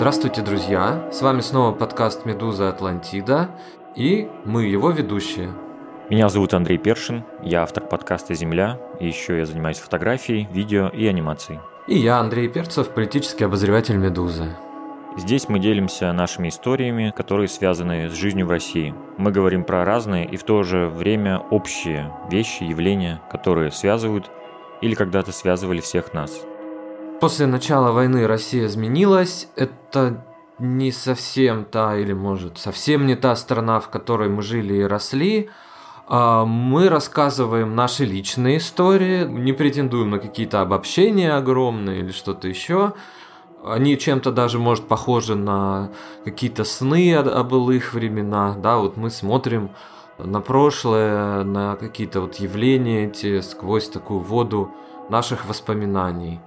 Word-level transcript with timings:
Здравствуйте, 0.00 0.40
друзья! 0.40 1.10
С 1.12 1.20
вами 1.20 1.42
снова 1.42 1.74
подкаст 1.74 2.24
«Медуза 2.24 2.70
Атлантида» 2.70 3.50
и 3.94 4.30
мы 4.46 4.64
его 4.64 4.88
ведущие. 4.92 5.52
Меня 6.08 6.30
зовут 6.30 6.54
Андрей 6.54 6.78
Першин, 6.78 7.22
я 7.42 7.64
автор 7.64 7.84
подкаста 7.84 8.32
«Земля», 8.32 8.80
и 8.98 9.06
еще 9.06 9.36
я 9.36 9.44
занимаюсь 9.44 9.78
фотографией, 9.78 10.48
видео 10.50 10.88
и 10.88 11.06
анимацией. 11.06 11.60
И 11.86 11.98
я, 11.98 12.16
Андрей 12.16 12.48
Перцев, 12.48 12.88
политический 12.88 13.44
обозреватель 13.44 13.98
«Медузы». 13.98 14.56
Здесь 15.18 15.50
мы 15.50 15.58
делимся 15.58 16.10
нашими 16.14 16.48
историями, 16.48 17.12
которые 17.14 17.48
связаны 17.48 18.08
с 18.08 18.14
жизнью 18.14 18.46
в 18.46 18.50
России. 18.50 18.94
Мы 19.18 19.32
говорим 19.32 19.64
про 19.64 19.84
разные 19.84 20.24
и 20.24 20.38
в 20.38 20.44
то 20.44 20.62
же 20.62 20.86
время 20.86 21.40
общие 21.50 22.10
вещи, 22.30 22.62
явления, 22.62 23.20
которые 23.30 23.70
связывают 23.70 24.30
или 24.80 24.94
когда-то 24.94 25.30
связывали 25.30 25.80
всех 25.80 26.14
нас. 26.14 26.40
После 27.20 27.46
начала 27.46 27.92
войны 27.92 28.26
Россия 28.26 28.64
изменилась. 28.64 29.48
Это 29.54 30.24
не 30.58 30.90
совсем 30.90 31.66
та 31.66 31.96
или, 31.96 32.14
может, 32.14 32.56
совсем 32.56 33.06
не 33.06 33.14
та 33.14 33.36
страна, 33.36 33.78
в 33.80 33.90
которой 33.90 34.30
мы 34.30 34.40
жили 34.40 34.74
и 34.74 34.82
росли. 34.82 35.50
А, 36.08 36.46
мы 36.46 36.88
рассказываем 36.88 37.76
наши 37.76 38.06
личные 38.06 38.56
истории, 38.56 39.24
не 39.26 39.52
претендуем 39.52 40.10
на 40.10 40.18
какие-то 40.18 40.62
обобщения 40.62 41.34
огромные 41.34 42.00
или 42.00 42.10
что-то 42.10 42.48
еще. 42.48 42.94
Они 43.64 43.98
чем-то 43.98 44.32
даже, 44.32 44.58
может, 44.58 44.88
похожи 44.88 45.34
на 45.34 45.90
какие-то 46.24 46.64
сны 46.64 47.14
о, 47.14 47.20
о 47.20 47.44
былых 47.44 47.92
временах. 47.92 48.62
Да, 48.62 48.78
вот 48.78 48.96
мы 48.96 49.10
смотрим 49.10 49.70
на 50.16 50.40
прошлое, 50.40 51.44
на 51.44 51.76
какие-то 51.76 52.22
вот 52.22 52.36
явления 52.36 53.08
эти 53.08 53.40
сквозь 53.42 53.90
такую 53.90 54.20
воду 54.20 54.70
наших 55.10 55.46
воспоминаний. 55.46 56.40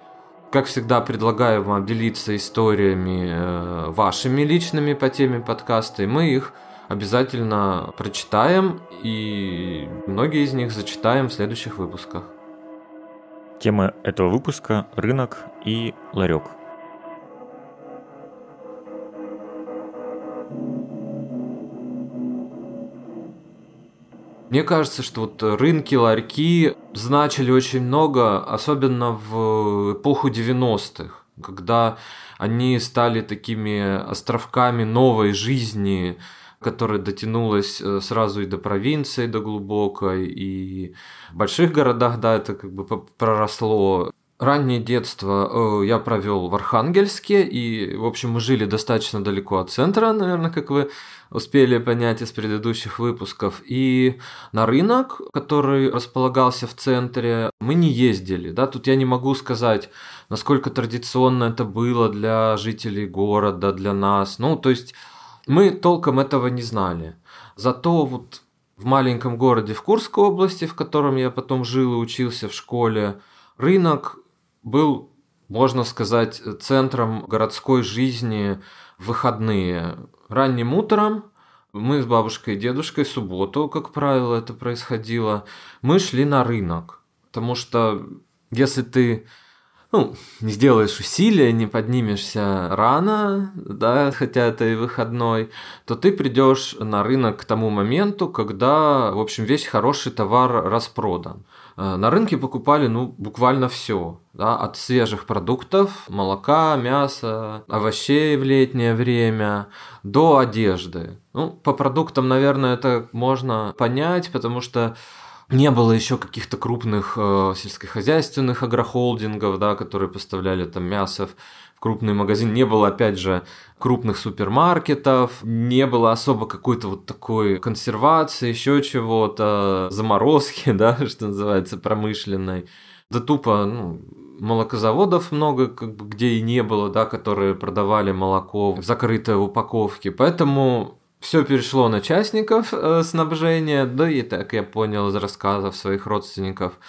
Как 0.53 0.67
всегда, 0.67 1.01
предлагаю 1.01 1.63
вам 1.63 1.83
делиться 1.83 2.35
историями 2.35 3.27
э, 3.27 3.89
вашими 3.89 4.43
личными 4.43 4.93
по 4.93 5.09
теме 5.09 5.39
подкаста, 5.39 6.03
и 6.03 6.05
мы 6.05 6.29
их 6.29 6.53
обязательно 6.89 7.91
прочитаем, 7.97 8.79
и 9.01 9.89
многие 10.05 10.43
из 10.43 10.53
них 10.53 10.71
зачитаем 10.71 11.29
в 11.29 11.33
следующих 11.33 11.79
выпусках. 11.79 12.25
Тема 13.59 13.95
этого 14.03 14.29
выпуска– 14.29 14.85
рынок 14.95 15.39
и 15.65 15.95
ларек. 16.13 16.43
Мне 24.53 24.61
кажется, 24.61 25.01
что 25.01 25.21
вот 25.21 25.41
рынки, 25.41 25.95
ларьки 25.95 26.75
значили 26.93 27.49
очень 27.49 27.81
много, 27.81 28.37
особенно 28.37 29.09
в 29.13 29.93
эпоху 29.93 30.29
90-х, 30.29 31.11
когда 31.41 31.97
они 32.37 32.77
стали 32.77 33.21
такими 33.21 33.81
островками 34.11 34.83
новой 34.83 35.33
жизни, 35.33 36.19
которая 36.61 36.99
дотянулась 36.99 37.81
э, 37.81 37.99
сразу 37.99 38.43
и 38.43 38.45
до 38.45 38.59
провинции, 38.59 39.25
до 39.25 39.39
глубокой, 39.39 40.27
и 40.27 40.93
в 41.31 41.35
больших 41.35 41.71
городах, 41.71 42.19
да, 42.19 42.35
это 42.35 42.53
как 42.53 42.71
бы 42.71 42.85
проросло. 42.85 44.11
Раннее 44.43 44.81
детство 44.81 45.81
э, 45.81 45.85
я 45.85 45.99
провел 45.99 46.49
в 46.49 46.55
Архангельске, 46.55 47.43
и, 47.43 47.95
в 47.95 48.03
общем, 48.03 48.31
мы 48.31 48.41
жили 48.41 48.65
достаточно 48.65 49.23
далеко 49.23 49.59
от 49.59 49.69
центра, 49.69 50.11
наверное, 50.11 50.51
как 50.51 50.69
вы 50.69 50.89
успели 51.29 51.77
понять 51.77 52.21
из 52.21 52.33
предыдущих 52.33 52.99
выпусков. 52.99 53.61
И 53.65 54.19
на 54.51 54.65
рынок, 54.65 55.21
который 55.31 55.89
располагался 55.89 56.67
в 56.67 56.73
центре, 56.73 57.51
мы 57.61 57.73
не 57.73 57.89
ездили. 57.89 58.51
Да? 58.51 58.67
Тут 58.67 58.87
я 58.87 58.97
не 58.97 59.05
могу 59.05 59.33
сказать, 59.33 59.89
насколько 60.27 60.69
традиционно 60.69 61.45
это 61.45 61.63
было 61.63 62.09
для 62.09 62.57
жителей 62.57 63.07
города, 63.07 63.71
для 63.71 63.93
нас. 63.93 64.39
Ну, 64.39 64.57
то 64.57 64.69
есть 64.69 64.93
мы 65.47 65.71
толком 65.71 66.19
этого 66.19 66.47
не 66.47 66.63
знали. 66.63 67.15
Зато 67.55 68.05
вот 68.05 68.41
в 68.75 68.83
маленьком 68.83 69.37
городе 69.37 69.73
в 69.73 69.81
Курской 69.83 70.25
области, 70.25 70.65
в 70.65 70.75
котором 70.75 71.15
я 71.15 71.31
потом 71.31 71.63
жил 71.63 71.93
и 71.93 72.03
учился 72.03 72.49
в 72.49 72.53
школе, 72.53 73.21
рынок 73.55 74.17
был, 74.63 75.11
можно 75.47 75.83
сказать, 75.83 76.41
центром 76.61 77.25
городской 77.25 77.83
жизни 77.83 78.59
в 78.97 79.07
выходные. 79.07 79.97
Ранним 80.29 80.73
утром 80.73 81.25
мы 81.73 82.01
с 82.01 82.05
бабушкой 82.05 82.55
и 82.55 82.59
дедушкой, 82.59 83.05
субботу, 83.05 83.67
как 83.67 83.91
правило, 83.91 84.35
это 84.35 84.53
происходило, 84.53 85.45
мы 85.81 85.99
шли 85.99 86.25
на 86.25 86.43
рынок. 86.43 87.01
Потому 87.31 87.55
что 87.55 88.05
если 88.51 88.83
ты 88.83 89.25
ну, 89.93 90.15
не 90.41 90.51
сделаешь 90.51 90.99
усилия, 90.99 91.51
не 91.51 91.67
поднимешься 91.67 92.69
рано, 92.71 93.51
да, 93.55 94.11
хотя 94.11 94.45
это 94.45 94.65
и 94.65 94.75
выходной, 94.75 95.51
то 95.85 95.95
ты 95.95 96.11
придешь 96.11 96.75
на 96.79 97.03
рынок 97.03 97.41
к 97.41 97.45
тому 97.45 97.69
моменту, 97.69 98.27
когда, 98.27 99.11
в 99.11 99.19
общем, 99.19 99.43
весь 99.43 99.67
хороший 99.67 100.11
товар 100.11 100.67
распродан. 100.67 101.45
Э, 101.75 101.95
на 101.95 102.09
рынке 102.09 102.37
покупали, 102.37 102.87
ну, 102.87 103.15
буквально 103.17 103.67
все, 103.69 104.19
да, 104.33 104.55
от 104.55 104.77
свежих 104.77 105.25
продуктов, 105.25 106.05
молока, 106.07 106.75
мяса, 106.75 107.63
овощей 107.67 108.37
в 108.37 108.43
летнее 108.43 108.93
время, 108.93 109.67
до 110.03 110.37
одежды. 110.37 111.19
Ну, 111.33 111.49
по 111.49 111.73
продуктам, 111.73 112.27
наверное, 112.27 112.75
это 112.75 113.09
можно 113.11 113.73
понять, 113.77 114.31
потому 114.31 114.61
что 114.61 114.95
не 115.49 115.71
было 115.71 115.91
еще 115.91 116.17
каких-то 116.17 116.57
крупных 116.57 117.13
э, 117.17 117.53
сельскохозяйственных 117.55 118.63
агрохолдингов, 118.63 119.59
да, 119.59 119.75
которые 119.75 120.09
поставляли 120.09 120.65
там 120.65 120.83
мясо 120.83 121.29
крупный 121.83 122.13
магазин. 122.13 122.53
Не 122.53 122.65
было, 122.65 122.87
опять 122.87 123.19
же, 123.19 123.41
крупных 123.77 124.17
супермаркетов, 124.17 125.43
не 125.43 125.85
было 125.85 126.13
особо 126.13 126.47
какой-то 126.47 126.87
вот 126.87 127.05
такой 127.05 127.57
консервации, 127.59 128.47
еще 128.47 128.81
чего-то, 128.81 129.89
заморозки, 129.91 130.71
да, 130.71 130.95
что 131.05 131.27
называется, 131.27 131.77
промышленной. 131.77 132.69
Да 133.09 133.19
тупо, 133.19 133.65
ну, 133.65 133.99
молокозаводов 134.39 135.33
много, 135.33 135.67
как 135.67 135.97
бы, 135.97 136.05
где 136.05 136.27
и 136.29 136.41
не 136.41 136.63
было, 136.63 136.89
да, 136.89 137.05
которые 137.05 137.53
продавали 137.53 138.13
молоко 138.13 138.71
в 138.71 138.81
закрытой 138.81 139.35
упаковке. 139.35 140.09
Поэтому 140.09 141.01
все 141.19 141.43
перешло 141.43 141.89
на 141.89 141.99
частников 141.99 142.73
э, 142.73 143.03
снабжения, 143.03 143.85
да 143.85 144.09
и 144.09 144.21
так 144.21 144.53
я 144.53 144.63
понял 144.63 145.09
из 145.09 145.15
рассказов 145.15 145.75
своих 145.75 146.07
родственников. 146.07 146.79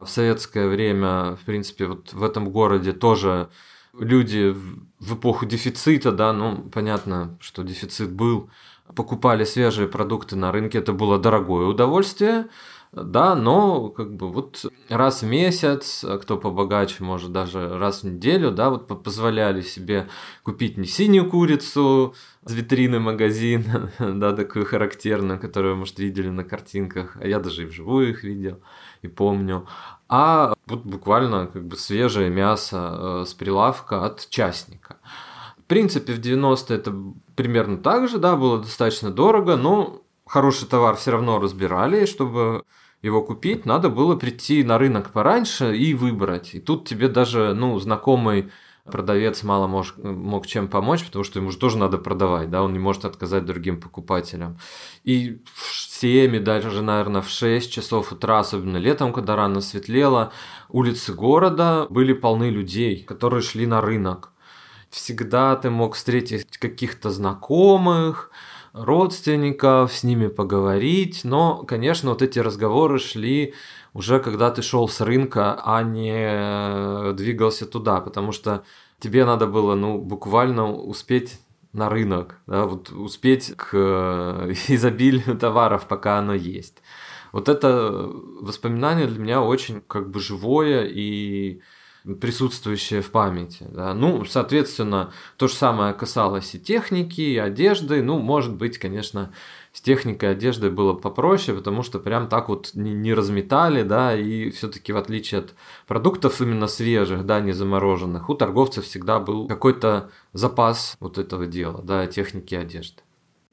В 0.00 0.08
советское 0.08 0.66
время, 0.66 1.36
в 1.36 1.44
принципе, 1.46 1.86
вот 1.86 2.12
в 2.12 2.24
этом 2.24 2.50
городе 2.50 2.92
тоже 2.92 3.48
люди 3.92 4.54
в 4.98 5.14
эпоху 5.14 5.46
дефицита, 5.46 6.12
да, 6.12 6.32
ну, 6.32 6.68
понятно, 6.72 7.36
что 7.40 7.62
дефицит 7.62 8.12
был, 8.12 8.50
покупали 8.94 9.44
свежие 9.44 9.88
продукты 9.88 10.36
на 10.36 10.52
рынке, 10.52 10.78
это 10.78 10.92
было 10.92 11.18
дорогое 11.18 11.66
удовольствие, 11.66 12.48
да, 12.92 13.36
но 13.36 13.88
как 13.88 14.16
бы 14.16 14.32
вот 14.32 14.66
раз 14.88 15.22
в 15.22 15.26
месяц, 15.26 16.04
а 16.04 16.18
кто 16.18 16.36
побогаче, 16.36 17.04
может 17.04 17.30
даже 17.30 17.78
раз 17.78 18.02
в 18.02 18.04
неделю, 18.04 18.50
да, 18.50 18.70
вот 18.70 18.88
позволяли 19.04 19.60
себе 19.60 20.08
купить 20.42 20.76
не 20.76 20.86
синюю 20.86 21.30
курицу 21.30 22.14
с 22.44 22.52
витрины 22.52 22.98
магазина, 22.98 23.92
да, 23.98 24.32
такую 24.32 24.66
характерную, 24.66 25.38
которую, 25.38 25.76
может, 25.76 25.98
видели 26.00 26.30
на 26.30 26.42
картинках, 26.42 27.16
а 27.20 27.26
я 27.26 27.38
даже 27.38 27.62
и 27.62 27.66
вживую 27.66 28.10
их 28.10 28.24
видел 28.24 28.60
и 29.02 29.08
помню, 29.08 29.66
а 30.10 30.54
вот 30.66 30.84
буквально 30.84 31.46
как 31.46 31.64
бы 31.66 31.76
свежее 31.76 32.30
мясо 32.30 32.98
э, 32.98 33.24
с 33.28 33.32
прилавка 33.32 34.04
от 34.04 34.28
частника. 34.28 34.96
В 35.56 35.62
принципе, 35.68 36.12
в 36.12 36.20
90-е 36.20 36.76
это 36.76 36.92
примерно 37.36 37.78
так 37.78 38.08
же, 38.08 38.18
да, 38.18 38.34
было 38.34 38.58
достаточно 38.58 39.12
дорого, 39.12 39.56
но 39.56 40.02
хороший 40.26 40.66
товар 40.66 40.96
все 40.96 41.12
равно 41.12 41.38
разбирали, 41.38 42.06
чтобы 42.06 42.64
его 43.02 43.22
купить, 43.22 43.64
надо 43.66 43.88
было 43.88 44.16
прийти 44.16 44.64
на 44.64 44.78
рынок 44.78 45.10
пораньше 45.10 45.76
и 45.76 45.94
выбрать. 45.94 46.54
И 46.54 46.60
тут 46.60 46.88
тебе 46.88 47.08
даже, 47.08 47.54
ну, 47.54 47.78
знакомый 47.78 48.50
продавец 48.84 49.42
мало 49.42 49.66
мож, 49.66 49.94
мог 49.96 50.46
чем 50.46 50.68
помочь, 50.68 51.04
потому 51.04 51.24
что 51.24 51.38
ему 51.38 51.50
же 51.50 51.58
тоже 51.58 51.78
надо 51.78 51.98
продавать, 51.98 52.50
да, 52.50 52.62
он 52.62 52.72
не 52.72 52.78
может 52.78 53.04
отказать 53.04 53.44
другим 53.44 53.80
покупателям. 53.80 54.58
И 55.04 55.42
в 55.54 55.74
7, 55.74 56.42
даже, 56.42 56.82
наверное, 56.82 57.22
в 57.22 57.28
6 57.28 57.70
часов 57.70 58.12
утра, 58.12 58.40
особенно 58.40 58.76
летом, 58.76 59.12
когда 59.12 59.36
рано 59.36 59.60
светлело, 59.60 60.32
улицы 60.68 61.12
города 61.12 61.86
были 61.90 62.12
полны 62.12 62.50
людей, 62.50 63.02
которые 63.04 63.42
шли 63.42 63.66
на 63.66 63.80
рынок. 63.80 64.32
Всегда 64.90 65.54
ты 65.56 65.70
мог 65.70 65.94
встретить 65.94 66.58
каких-то 66.58 67.10
знакомых, 67.10 68.30
родственников, 68.72 69.92
с 69.92 70.04
ними 70.04 70.28
поговорить, 70.28 71.22
но, 71.24 71.64
конечно, 71.64 72.10
вот 72.10 72.22
эти 72.22 72.38
разговоры 72.38 72.98
шли 72.98 73.54
уже 73.94 74.20
когда 74.20 74.50
ты 74.50 74.62
шел 74.62 74.88
с 74.88 75.00
рынка, 75.00 75.60
а 75.64 75.82
не 75.82 77.12
двигался 77.14 77.66
туда, 77.66 78.00
потому 78.00 78.32
что 78.32 78.62
тебе 78.98 79.24
надо 79.24 79.46
было, 79.46 79.74
ну, 79.74 79.98
буквально 79.98 80.70
успеть 80.70 81.40
на 81.72 81.88
рынок, 81.88 82.36
да, 82.46 82.66
вот 82.66 82.90
успеть 82.90 83.54
к 83.56 83.74
изобилию 84.68 85.36
товаров, 85.36 85.86
пока 85.86 86.18
оно 86.18 86.34
есть. 86.34 86.82
Вот 87.32 87.48
это 87.48 88.10
воспоминание 88.40 89.06
для 89.06 89.20
меня 89.20 89.42
очень 89.42 89.80
как 89.86 90.10
бы 90.10 90.20
живое 90.20 90.84
и 90.84 91.60
присутствующее 92.20 93.02
в 93.02 93.10
памяти. 93.10 93.66
Да. 93.70 93.94
Ну, 93.94 94.24
соответственно, 94.24 95.12
то 95.36 95.48
же 95.48 95.54
самое 95.54 95.94
касалось 95.94 96.54
и 96.54 96.60
техники, 96.60 97.20
и 97.20 97.36
одежды. 97.36 98.02
Ну, 98.02 98.18
может 98.18 98.54
быть, 98.54 98.78
конечно, 98.78 99.32
с 99.72 99.80
техникой 99.80 100.32
одежды 100.32 100.70
было 100.70 100.94
попроще, 100.94 101.56
потому 101.56 101.82
что 101.82 101.98
прям 102.00 102.28
так 102.28 102.48
вот 102.48 102.72
не, 102.74 102.92
не 102.92 103.14
разметали, 103.14 103.82
да, 103.82 104.16
и 104.16 104.50
все-таки 104.50 104.92
в 104.92 104.96
отличие 104.96 105.40
от 105.40 105.54
продуктов 105.86 106.40
именно 106.40 106.66
свежих, 106.66 107.24
да, 107.24 107.40
не 107.40 107.52
замороженных, 107.52 108.28
у 108.28 108.34
торговцев 108.34 108.84
всегда 108.84 109.20
был 109.20 109.46
какой-то 109.46 110.10
запас 110.32 110.96
вот 110.98 111.18
этого 111.18 111.46
дела, 111.46 111.82
да, 111.82 112.06
техники 112.06 112.54
одежды. 112.54 113.02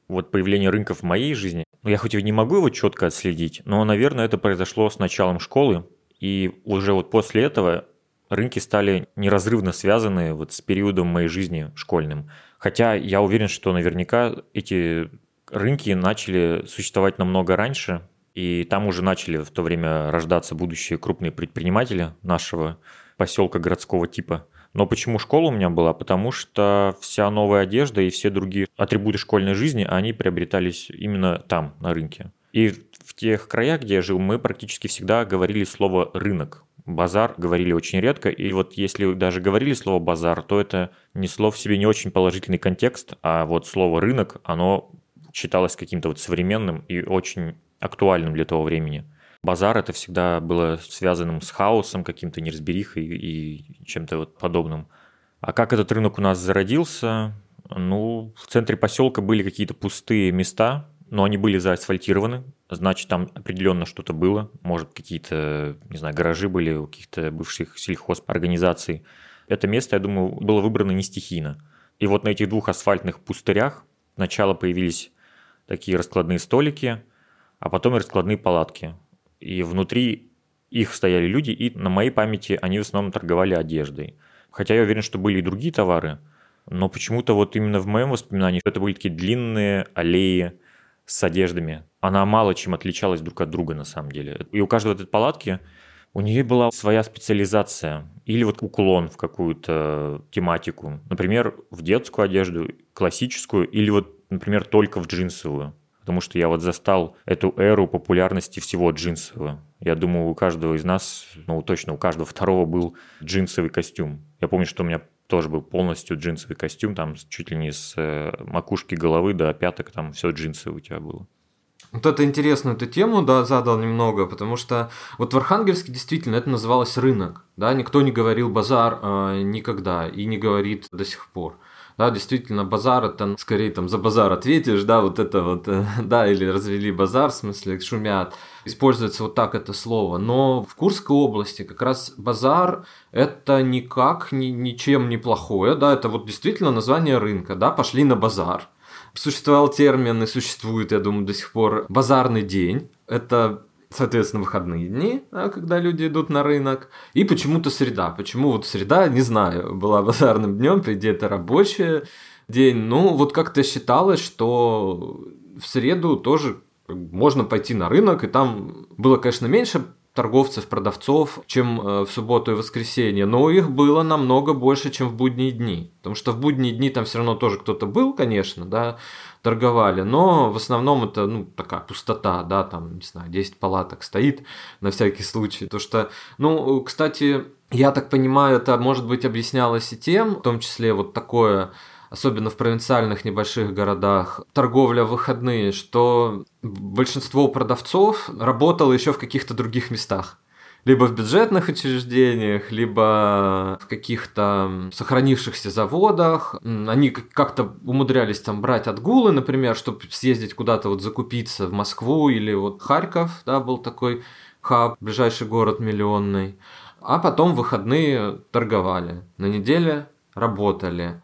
Вот 0.07 0.31
появление 0.31 0.69
рынков 0.69 0.99
в 0.99 1.03
моей 1.03 1.33
жизни, 1.33 1.65
ну, 1.83 1.89
я 1.89 1.97
хоть 1.97 2.15
и 2.15 2.23
не 2.23 2.31
могу 2.31 2.57
его 2.57 2.69
четко 2.69 3.07
отследить, 3.07 3.61
но, 3.65 3.83
наверное, 3.83 4.25
это 4.25 4.37
произошло 4.37 4.89
с 4.89 4.99
началом 4.99 5.39
школы, 5.39 5.85
и 6.19 6.61
уже 6.65 6.93
вот 6.93 7.11
после 7.11 7.43
этого 7.43 7.85
рынки 8.29 8.59
стали 8.59 9.07
неразрывно 9.15 9.71
связаны 9.71 10.33
вот 10.33 10.51
с 10.51 10.61
периодом 10.61 11.07
моей 11.07 11.27
жизни 11.27 11.71
школьным. 11.75 12.29
Хотя 12.57 12.95
я 12.95 13.21
уверен, 13.21 13.47
что 13.47 13.71
наверняка 13.71 14.35
эти 14.53 15.09
рынки 15.51 15.91
начали 15.91 16.65
существовать 16.67 17.17
намного 17.17 17.55
раньше, 17.55 18.01
и 18.33 18.65
там 18.69 18.87
уже 18.87 19.03
начали 19.03 19.37
в 19.37 19.49
то 19.49 19.63
время 19.63 20.11
рождаться 20.11 20.53
будущие 20.53 20.99
крупные 20.99 21.31
предприниматели 21.31 22.13
нашего 22.21 22.77
поселка 23.17 23.59
городского 23.59 24.07
типа. 24.07 24.47
Но 24.73 24.85
почему 24.85 25.17
школа 25.17 25.47
у 25.47 25.51
меня 25.51 25.69
была? 25.69 25.93
Потому 25.93 26.31
что 26.31 26.95
вся 27.01 27.31
новая 27.31 27.63
одежда 27.63 28.01
и 28.01 28.11
все 28.11 28.29
другие 28.29 28.67
атрибуты 28.77 29.17
школьной 29.17 29.55
жизни, 29.55 29.87
они 29.89 30.13
приобретались 30.13 30.89
именно 30.91 31.39
там, 31.39 31.73
на 31.79 31.93
рынке. 31.93 32.31
И 32.51 32.69
в 32.69 33.13
тех 33.15 33.47
краях, 33.47 33.81
где 33.81 33.95
я 33.95 34.01
жил, 34.01 34.19
мы 34.19 34.39
практически 34.39 34.87
всегда 34.87 35.25
говорили 35.25 35.63
слово 35.63 36.11
«рынок». 36.13 36.63
Базар 36.85 37.33
говорили 37.37 37.73
очень 37.73 37.99
редко, 37.99 38.29
и 38.29 38.53
вот 38.53 38.73
если 38.73 39.13
даже 39.13 39.41
говорили 39.41 39.73
слово 39.73 39.99
«базар», 39.99 40.41
то 40.41 40.61
это 40.61 40.91
несло 41.13 41.51
в 41.51 41.57
себе 41.57 41.77
не 41.77 41.85
очень 41.85 42.11
положительный 42.11 42.57
контекст, 42.57 43.15
а 43.21 43.45
вот 43.45 43.67
слово 43.67 43.99
«рынок», 43.99 44.37
оно 44.43 44.91
считалось 45.37 45.75
каким-то 45.75 46.07
вот 46.07 46.19
современным 46.19 46.79
и 46.87 47.03
очень 47.03 47.57
актуальным 47.79 48.33
для 48.33 48.43
того 48.43 48.63
времени. 48.63 49.05
Базар 49.43 49.77
это 49.77 49.93
всегда 49.93 50.39
было 50.39 50.79
связанным 50.81 51.41
с 51.41 51.51
хаосом, 51.51 52.03
каким-то 52.03 52.41
неразберихой 52.41 53.05
и 53.05 53.85
чем-то 53.85 54.17
вот 54.17 54.39
подобным. 54.39 54.87
А 55.39 55.53
как 55.53 55.73
этот 55.73 55.91
рынок 55.91 56.17
у 56.17 56.21
нас 56.21 56.39
зародился? 56.39 57.35
Ну, 57.69 58.33
в 58.35 58.47
центре 58.47 58.75
поселка 58.77 59.21
были 59.21 59.43
какие-то 59.43 59.75
пустые 59.75 60.31
места, 60.31 60.89
но 61.11 61.23
они 61.23 61.37
были 61.37 61.59
заасфальтированы, 61.59 62.43
значит, 62.71 63.07
там 63.07 63.29
определенно 63.35 63.85
что-то 63.85 64.13
было. 64.13 64.49
Может, 64.63 64.91
какие-то, 64.93 65.77
не 65.87 65.97
знаю, 65.97 66.15
гаражи 66.15 66.49
были 66.49 66.73
у 66.73 66.87
каких-то 66.87 67.29
бывших 67.29 67.77
сельхозорганизаций. 67.77 69.03
Это 69.47 69.67
место, 69.67 69.97
я 69.97 69.99
думаю, 69.99 70.31
было 70.31 70.61
выбрано 70.61 70.93
не 70.93 71.03
стихийно. 71.03 71.63
И 71.99 72.07
вот 72.07 72.23
на 72.23 72.29
этих 72.29 72.49
двух 72.49 72.69
асфальтных 72.69 73.19
пустырях 73.19 73.85
сначала 74.15 74.55
появились 74.55 75.11
такие 75.67 75.97
раскладные 75.97 76.39
столики, 76.39 77.03
а 77.59 77.69
потом 77.69 77.95
и 77.95 77.97
раскладные 77.97 78.37
палатки. 78.37 78.95
И 79.39 79.63
внутри 79.63 80.31
их 80.69 80.93
стояли 80.93 81.27
люди, 81.27 81.51
и 81.51 81.77
на 81.77 81.89
моей 81.89 82.09
памяти 82.09 82.57
они 82.61 82.79
в 82.79 82.81
основном 82.81 83.11
торговали 83.11 83.53
одеждой. 83.53 84.17
Хотя 84.51 84.75
я 84.75 84.81
уверен, 84.81 85.01
что 85.01 85.17
были 85.17 85.39
и 85.39 85.43
другие 85.43 85.71
товары, 85.71 86.19
но 86.69 86.89
почему-то 86.89 87.33
вот 87.33 87.55
именно 87.55 87.79
в 87.79 87.87
моем 87.87 88.09
воспоминании 88.09 88.61
это 88.65 88.79
были 88.79 88.93
такие 88.93 89.13
длинные 89.13 89.87
аллеи 89.93 90.53
с 91.05 91.23
одеждами. 91.23 91.83
Она 92.01 92.25
мало 92.25 92.53
чем 92.53 92.73
отличалась 92.73 93.21
друг 93.21 93.39
от 93.41 93.49
друга 93.49 93.75
на 93.75 93.85
самом 93.85 94.11
деле. 94.11 94.45
И 94.51 94.59
у 94.59 94.67
каждой 94.67 94.93
этой 94.93 95.07
палатки 95.07 95.59
у 96.13 96.21
нее 96.21 96.43
была 96.43 96.71
своя 96.71 97.03
специализация 97.03 98.09
или 98.25 98.43
вот 98.43 98.61
уклон 98.61 99.09
в 99.09 99.17
какую-то 99.17 100.25
тематику. 100.31 100.99
Например, 101.09 101.55
в 101.71 101.81
детскую 101.81 102.25
одежду, 102.25 102.67
классическую, 102.93 103.69
или 103.69 103.89
вот 103.89 104.16
например, 104.29 104.65
только 104.65 104.99
в 104.99 105.07
джинсовую. 105.07 105.73
Потому 105.99 106.21
что 106.21 106.37
я 106.39 106.47
вот 106.47 106.61
застал 106.61 107.17
эту 107.25 107.53
эру 107.57 107.85
популярности 107.87 108.61
всего 108.61 108.91
джинсового. 108.91 109.61
Я 109.81 109.95
думаю, 109.95 110.29
у 110.29 110.35
каждого 110.35 110.75
из 110.75 110.85
нас, 110.85 111.27
ну 111.47 111.61
точно 111.61 111.93
у 111.93 111.97
каждого 111.97 112.25
второго 112.25 112.65
был 112.65 112.95
джинсовый 113.21 113.69
костюм. 113.69 114.21
Я 114.39 114.47
помню, 114.47 114.65
что 114.65 114.83
у 114.83 114.85
меня 114.85 115.01
тоже 115.27 115.49
был 115.49 115.61
полностью 115.61 116.17
джинсовый 116.17 116.55
костюм, 116.55 116.95
там 116.95 117.15
чуть 117.15 117.51
ли 117.51 117.57
не 117.57 117.71
с 117.71 117.93
э, 117.97 118.31
макушки 118.45 118.95
головы 118.95 119.33
до 119.33 119.53
пяток, 119.53 119.91
там 119.91 120.13
все 120.13 120.31
джинсовое 120.31 120.77
у 120.77 120.79
тебя 120.79 120.99
было. 120.99 121.27
Вот 121.91 122.05
это 122.05 122.23
интересную 122.23 122.75
эту 122.75 122.85
тему, 122.85 123.21
да, 123.21 123.45
задал 123.45 123.77
немного, 123.77 124.25
потому 124.25 124.57
что 124.57 124.89
вот 125.17 125.33
в 125.33 125.37
Архангельске 125.37 125.91
действительно 125.91 126.35
это 126.35 126.49
называлось 126.49 126.97
рынок, 126.97 127.45
да, 127.55 127.73
никто 127.73 128.01
не 128.01 128.11
говорил 128.11 128.49
базар 128.49 128.99
э, 129.01 129.41
никогда 129.43 130.07
и 130.07 130.25
не 130.25 130.37
говорит 130.37 130.87
до 130.91 131.05
сих 131.05 131.29
пор. 131.31 131.57
Да, 131.97 132.11
действительно, 132.11 132.63
базар 132.63 133.05
это 133.05 133.35
скорее 133.39 133.71
там 133.71 133.89
за 133.89 133.97
базар 133.97 134.31
ответишь, 134.31 134.83
да, 134.83 135.01
вот 135.01 135.17
это 135.17 135.41
вот, 135.41 135.67
э, 135.67 135.83
да, 136.03 136.27
или 136.27 136.45
развели 136.45 136.91
базар, 136.91 137.31
в 137.31 137.33
смысле, 137.33 137.79
шумят. 137.79 138.35
Используется 138.65 139.23
вот 139.23 139.33
так 139.33 139.55
это 139.55 139.73
слово. 139.73 140.19
Но 140.19 140.63
в 140.63 140.75
Курской 140.75 141.15
области 141.15 141.63
как 141.63 141.81
раз 141.81 142.13
базар 142.15 142.85
это 143.11 143.63
никак 143.63 144.31
ни, 144.31 144.47
ничем 144.47 145.09
не 145.09 145.17
плохое, 145.17 145.73
да, 145.73 145.93
это 145.93 146.07
вот 146.07 146.27
действительно 146.27 146.71
название 146.71 147.17
рынка, 147.17 147.55
да, 147.55 147.71
пошли 147.71 148.03
на 148.03 148.15
базар. 148.15 148.67
Существовал 149.15 149.67
термин 149.69 150.21
и 150.21 150.27
существует, 150.27 150.91
я 150.91 150.99
думаю, 150.99 151.25
до 151.25 151.33
сих 151.33 151.51
пор 151.51 151.87
базарный 151.89 152.43
день. 152.43 152.91
Это 153.07 153.66
соответственно, 153.89 154.43
выходные 154.43 154.87
дни, 154.87 155.23
да, 155.31 155.49
когда 155.49 155.79
люди 155.79 156.07
идут 156.07 156.29
на 156.29 156.43
рынок, 156.43 156.89
и 157.13 157.23
почему-то 157.23 157.69
среда. 157.69 158.09
Почему 158.09 158.51
вот 158.51 158.65
среда, 158.65 159.07
не 159.07 159.21
знаю, 159.21 159.75
была 159.75 160.01
базарным 160.03 160.57
днем, 160.57 160.81
идее, 160.85 161.13
это 161.13 161.29
рабочий 161.29 162.01
день. 162.47 162.77
Ну, 162.77 163.13
вот 163.15 163.33
как-то 163.33 163.63
считалось, 163.63 164.19
что 164.19 165.19
в 165.59 165.65
среду 165.65 166.17
тоже 166.17 166.61
можно 166.87 167.43
пойти 167.43 167.73
на 167.73 167.89
рынок, 167.89 168.23
и 168.23 168.27
там 168.27 168.87
было, 168.97 169.17
конечно, 169.17 169.47
меньше 169.47 169.83
торговцев, 170.17 170.67
продавцов, 170.67 171.39
чем 171.45 171.79
э, 171.79 172.05
в 172.05 172.09
субботу 172.09 172.51
и 172.51 172.55
воскресенье, 172.55 173.27
но 173.27 173.51
их 173.51 173.69
было 173.69 174.01
намного 174.01 174.53
больше, 174.53 174.89
чем 174.89 175.09
в 175.09 175.13
будние 175.13 175.51
дни. 175.51 175.91
Потому 175.97 176.15
что 176.15 176.31
в 176.31 176.39
будние 176.39 176.73
дни 176.73 176.89
там 176.89 177.05
все 177.05 177.19
равно 177.19 177.35
тоже 177.35 177.59
кто-то 177.59 177.85
был, 177.85 178.13
конечно, 178.13 178.65
да, 178.65 178.97
торговали, 179.43 180.01
но 180.01 180.51
в 180.51 180.55
основном 180.55 181.03
это, 181.03 181.27
ну, 181.27 181.45
такая 181.45 181.81
пустота, 181.81 182.41
да, 182.41 182.63
там, 182.63 182.95
не 182.95 183.05
знаю, 183.05 183.29
10 183.29 183.59
палаток 183.59 184.01
стоит 184.01 184.41
на 184.81 184.89
всякий 184.89 185.21
случай. 185.21 185.67
То 185.67 185.77
что, 185.77 186.09
ну, 186.39 186.81
кстати, 186.81 187.43
я 187.69 187.91
так 187.91 188.09
понимаю, 188.09 188.57
это, 188.57 188.75
может 188.77 189.05
быть, 189.05 189.23
объяснялось 189.23 189.93
и 189.93 189.97
тем, 189.97 190.37
в 190.37 190.41
том 190.41 190.59
числе 190.59 190.93
вот 190.93 191.13
такое 191.13 191.69
особенно 192.09 192.49
в 192.49 192.57
провинциальных 192.57 193.25
небольших 193.25 193.73
городах, 193.73 194.41
торговля 194.53 195.03
в 195.03 195.09
выходные, 195.09 195.71
что 195.71 196.45
большинство 196.61 197.47
продавцов 197.47 198.29
работало 198.39 198.93
еще 198.93 199.13
в 199.13 199.17
каких-то 199.17 199.53
других 199.53 199.91
местах. 199.91 200.39
Либо 200.85 201.03
в 201.03 201.15
бюджетных 201.15 201.67
учреждениях, 201.67 202.71
либо 202.71 203.77
в 203.81 203.87
каких-то 203.87 204.89
сохранившихся 204.93 205.69
заводах. 205.69 206.55
Они 206.63 207.09
как-то 207.09 207.75
умудрялись 207.83 208.39
там 208.39 208.61
брать 208.61 208.87
отгулы, 208.87 209.33
например, 209.33 209.75
чтобы 209.75 209.99
съездить 210.09 210.53
куда-то 210.53 210.87
вот 210.87 211.01
закупиться 211.01 211.67
в 211.67 211.73
Москву 211.73 212.29
или 212.29 212.53
вот 212.53 212.81
Харьков, 212.81 213.41
да, 213.45 213.59
был 213.59 213.79
такой 213.79 214.23
хаб, 214.61 214.95
ближайший 215.01 215.45
город 215.45 215.81
миллионный. 215.81 216.57
А 217.01 217.19
потом 217.19 217.53
выходные 217.53 218.39
торговали. 218.51 219.23
На 219.37 219.47
неделе 219.47 220.07
работали 220.35 221.21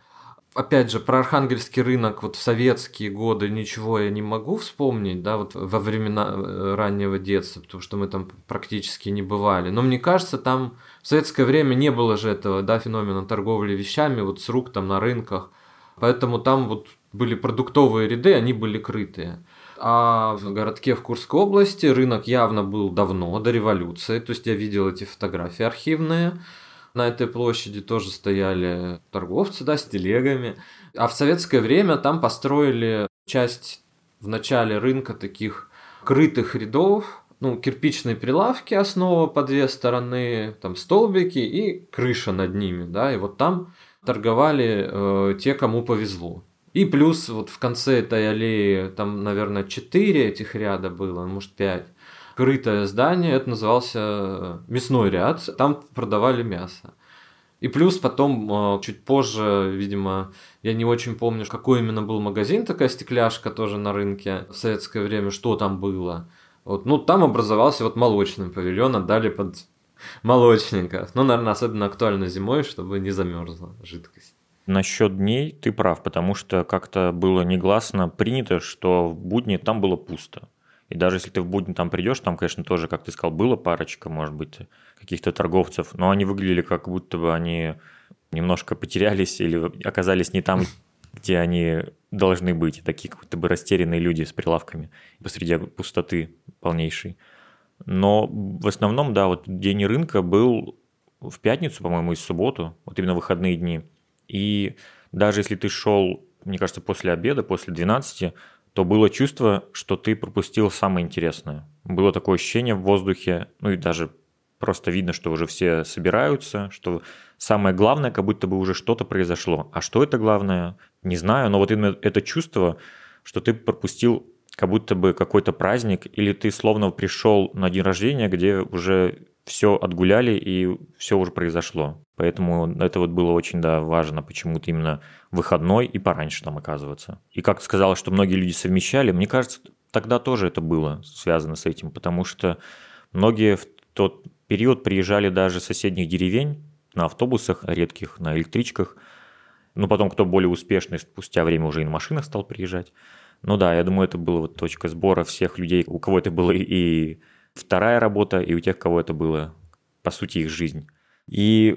опять 0.53 0.91
же, 0.91 0.99
про 0.99 1.19
архангельский 1.19 1.81
рынок 1.81 2.23
вот 2.23 2.35
в 2.35 2.41
советские 2.41 3.09
годы 3.09 3.49
ничего 3.49 3.99
я 3.99 4.09
не 4.09 4.21
могу 4.21 4.57
вспомнить, 4.57 5.23
да, 5.23 5.37
вот 5.37 5.55
во 5.55 5.79
времена 5.79 6.33
э, 6.35 6.75
раннего 6.75 7.19
детства, 7.19 7.61
потому 7.61 7.81
что 7.81 7.97
мы 7.97 8.07
там 8.07 8.29
практически 8.47 9.09
не 9.09 9.21
бывали. 9.21 9.69
Но 9.69 9.81
мне 9.81 9.99
кажется, 9.99 10.37
там 10.37 10.77
в 11.01 11.07
советское 11.07 11.45
время 11.45 11.73
не 11.73 11.91
было 11.91 12.17
же 12.17 12.29
этого, 12.29 12.61
да, 12.61 12.79
феномена 12.79 13.25
торговли 13.25 13.73
вещами 13.73 14.21
вот 14.21 14.41
с 14.41 14.49
рук 14.49 14.71
там 14.71 14.87
на 14.87 14.99
рынках. 14.99 15.49
Поэтому 15.95 16.39
там 16.39 16.67
вот 16.67 16.87
были 17.11 17.35
продуктовые 17.35 18.07
ряды, 18.07 18.33
они 18.33 18.53
были 18.53 18.77
крытые. 18.77 19.43
А 19.77 20.35
в 20.37 20.53
городке 20.53 20.95
в 20.95 21.01
Курской 21.01 21.41
области 21.41 21.85
рынок 21.85 22.27
явно 22.27 22.63
был 22.63 22.89
давно, 22.89 23.39
до 23.39 23.51
революции. 23.51 24.19
То 24.19 24.31
есть 24.31 24.45
я 24.45 24.53
видел 24.53 24.89
эти 24.89 25.03
фотографии 25.03 25.63
архивные. 25.63 26.33
На 26.93 27.07
этой 27.07 27.25
площади 27.25 27.81
тоже 27.81 28.11
стояли 28.11 28.99
торговцы, 29.09 29.63
да, 29.63 29.77
с 29.77 29.83
телегами. 29.83 30.57
А 30.95 31.07
в 31.07 31.13
советское 31.13 31.59
время 31.59 31.97
там 31.97 32.21
построили 32.21 33.07
часть 33.25 33.83
в 34.19 34.27
начале 34.27 34.77
рынка 34.77 35.15
таких 35.15 35.71
крытых 36.03 36.55
рядов, 36.55 37.23
ну, 37.39 37.57
кирпичные 37.57 38.15
прилавки, 38.15 38.75
основа 38.75 39.27
по 39.27 39.41
две 39.41 39.67
стороны, 39.67 40.55
там 40.61 40.75
столбики 40.75 41.39
и 41.39 41.85
крыша 41.91 42.31
над 42.31 42.53
ними, 42.53 42.85
да, 42.85 43.13
и 43.13 43.17
вот 43.17 43.37
там 43.37 43.73
торговали 44.05 44.87
э, 44.87 45.37
те, 45.39 45.55
кому 45.55 45.83
повезло. 45.83 46.43
И 46.73 46.85
плюс 46.85 47.27
вот 47.29 47.49
в 47.49 47.59
конце 47.59 47.99
этой 47.99 48.29
аллеи, 48.29 48.89
там, 48.89 49.23
наверное, 49.23 49.63
четыре 49.63 50.29
этих 50.29 50.55
ряда 50.55 50.89
было, 50.89 51.25
может, 51.25 51.51
пять 51.53 51.87
крытое 52.35 52.85
здание, 52.87 53.33
это 53.33 53.49
назывался 53.49 54.61
мясной 54.67 55.09
ряд, 55.09 55.49
там 55.57 55.83
продавали 55.93 56.43
мясо. 56.43 56.93
И 57.59 57.69
плюс 57.69 57.97
потом, 57.97 58.51
э, 58.51 58.81
чуть 58.81 59.05
позже, 59.05 59.71
видимо, 59.73 60.33
я 60.63 60.73
не 60.73 60.83
очень 60.83 61.15
помню, 61.15 61.45
какой 61.45 61.79
именно 61.79 62.01
был 62.01 62.19
магазин, 62.19 62.65
такая 62.65 62.89
стекляшка 62.89 63.51
тоже 63.51 63.77
на 63.77 63.93
рынке 63.93 64.45
в 64.49 64.53
советское 64.53 65.01
время, 65.01 65.31
что 65.31 65.55
там 65.55 65.79
было. 65.79 66.29
Вот, 66.65 66.85
ну, 66.85 66.97
там 66.97 67.23
образовался 67.23 67.85
вот 67.85 67.95
молочный 67.95 68.49
павильон, 68.49 68.97
отдали 68.97 69.29
под 69.29 69.55
молочников. 70.23 71.15
Ну, 71.15 71.23
наверное, 71.23 71.53
особенно 71.53 71.85
актуально 71.85 72.27
зимой, 72.27 72.63
чтобы 72.63 72.99
не 72.99 73.11
замерзла 73.11 73.75
жидкость. 73.81 74.35
Насчет 74.65 75.17
дней 75.17 75.51
ты 75.51 75.71
прав, 75.71 76.03
потому 76.03 76.35
что 76.35 76.63
как-то 76.63 77.11
было 77.13 77.41
негласно 77.41 78.07
принято, 78.07 78.59
что 78.59 79.09
в 79.09 79.15
будни 79.15 79.57
там 79.57 79.81
было 79.81 79.97
пусто. 79.97 80.47
И 80.93 80.95
даже 80.95 81.15
если 81.15 81.31
ты 81.31 81.41
в 81.41 81.47
будни 81.47 81.73
там 81.73 81.89
придешь, 81.89 82.19
там, 82.19 82.37
конечно, 82.37 82.63
тоже, 82.63 82.87
как 82.87 83.03
ты 83.03 83.11
сказал, 83.11 83.35
было 83.35 83.55
парочка, 83.55 84.09
может 84.09 84.35
быть, 84.35 84.59
каких-то 84.99 85.31
торговцев, 85.31 85.95
но 85.95 86.11
они 86.11 86.23
выглядели 86.23 86.61
как 86.61 86.87
будто 86.87 87.17
бы 87.17 87.33
они 87.33 87.73
немножко 88.31 88.75
потерялись 88.75 89.41
или 89.41 89.71
оказались 89.83 90.33
не 90.33 90.43
там, 90.43 90.65
где 91.11 91.39
они 91.39 91.79
должны 92.11 92.53
быть, 92.53 92.83
такие 92.85 93.09
как 93.09 93.21
будто 93.21 93.37
бы 93.37 93.47
растерянные 93.47 93.99
люди 93.99 94.21
с 94.21 94.33
прилавками 94.33 94.91
посреди 95.23 95.57
пустоты 95.57 96.35
полнейшей. 96.59 97.17
Но 97.87 98.27
в 98.27 98.67
основном, 98.67 99.15
да, 99.15 99.25
вот 99.25 99.45
день 99.47 99.83
рынка 99.87 100.21
был 100.21 100.77
в 101.19 101.39
пятницу, 101.39 101.81
по-моему, 101.81 102.11
и 102.11 102.15
субботу, 102.15 102.77
вот 102.85 102.99
именно 102.99 103.15
выходные 103.15 103.55
дни. 103.55 103.81
И 104.27 104.75
даже 105.11 105.39
если 105.39 105.55
ты 105.55 105.69
шел, 105.69 106.23
мне 106.45 106.59
кажется, 106.59 106.81
после 106.81 107.13
обеда, 107.13 107.41
после 107.41 107.73
12, 107.73 108.31
то 108.73 108.83
было 108.83 109.09
чувство, 109.09 109.65
что 109.71 109.95
ты 109.95 110.15
пропустил 110.15 110.71
самое 110.71 111.05
интересное. 111.05 111.67
Было 111.83 112.11
такое 112.11 112.35
ощущение 112.35 112.75
в 112.75 112.81
воздухе, 112.81 113.47
ну 113.59 113.71
и 113.71 113.77
даже 113.77 114.11
просто 114.57 114.91
видно, 114.91 115.13
что 115.13 115.31
уже 115.31 115.45
все 115.45 115.83
собираются, 115.83 116.69
что 116.71 117.01
самое 117.37 117.75
главное, 117.75 118.11
как 118.11 118.25
будто 118.25 118.47
бы 118.47 118.57
уже 118.57 118.73
что-то 118.73 119.05
произошло. 119.05 119.69
А 119.73 119.81
что 119.81 120.03
это 120.03 120.17
главное, 120.17 120.77
не 121.03 121.17
знаю, 121.17 121.49
но 121.49 121.59
вот 121.59 121.71
именно 121.71 121.97
это 122.01 122.21
чувство, 122.21 122.77
что 123.23 123.41
ты 123.41 123.53
пропустил 123.53 124.25
как 124.55 124.69
будто 124.69 124.95
бы 124.95 125.13
какой-то 125.13 125.51
праздник, 125.51 126.07
или 126.13 126.31
ты 126.33 126.51
словно 126.51 126.91
пришел 126.91 127.51
на 127.53 127.69
день 127.69 127.81
рождения, 127.81 128.27
где 128.27 128.57
уже 128.57 129.27
все 129.45 129.75
отгуляли 129.75 130.33
и 130.33 130.77
все 130.97 131.17
уже 131.17 131.31
произошло. 131.31 132.01
Поэтому 132.15 132.71
это 132.79 132.99
вот 132.99 133.09
было 133.09 133.31
очень, 133.31 133.61
да, 133.61 133.81
важно, 133.81 134.21
почему-то 134.21 134.69
именно 134.69 135.01
выходной 135.33 135.85
и 135.85 135.99
пораньше 135.99 136.43
там 136.43 136.57
оказываться. 136.57 137.19
И 137.31 137.41
как 137.41 137.61
сказала, 137.61 137.95
что 137.95 138.11
многие 138.11 138.35
люди 138.35 138.51
совмещали, 138.51 139.11
мне 139.11 139.27
кажется, 139.27 139.59
тогда 139.91 140.19
тоже 140.19 140.47
это 140.47 140.61
было 140.61 141.01
связано 141.03 141.55
с 141.55 141.65
этим, 141.65 141.91
потому 141.91 142.23
что 142.23 142.59
многие 143.11 143.55
в 143.55 143.65
тот 143.93 144.23
период 144.47 144.83
приезжали 144.83 145.29
даже 145.29 145.59
с 145.59 145.65
соседних 145.65 146.07
деревень 146.07 146.63
на 146.93 147.05
автобусах 147.05 147.63
редких, 147.65 148.19
на 148.19 148.35
электричках. 148.35 148.95
Ну, 149.75 149.87
потом, 149.87 150.09
кто 150.09 150.25
более 150.25 150.49
успешный, 150.49 150.99
спустя 150.99 151.43
время 151.43 151.65
уже 151.65 151.81
и 151.81 151.85
на 151.85 151.89
машинах 151.89 152.25
стал 152.25 152.43
приезжать. 152.43 152.93
Ну 153.41 153.57
да, 153.57 153.75
я 153.75 153.83
думаю, 153.83 154.07
это 154.07 154.17
была 154.17 154.41
вот 154.41 154.55
точка 154.55 154.87
сбора 154.87 155.23
всех 155.23 155.57
людей, 155.57 155.83
у 155.87 155.99
кого 155.99 156.19
это 156.19 156.31
было 156.31 156.51
и 156.51 157.19
вторая 157.53 157.99
работа, 157.99 158.39
и 158.39 158.53
у 158.53 158.59
тех, 158.59 158.77
кого 158.77 158.99
это 158.99 159.13
было, 159.13 159.55
по 160.03 160.11
сути, 160.11 160.39
их 160.39 160.49
жизнь. 160.49 160.87
И 161.27 161.75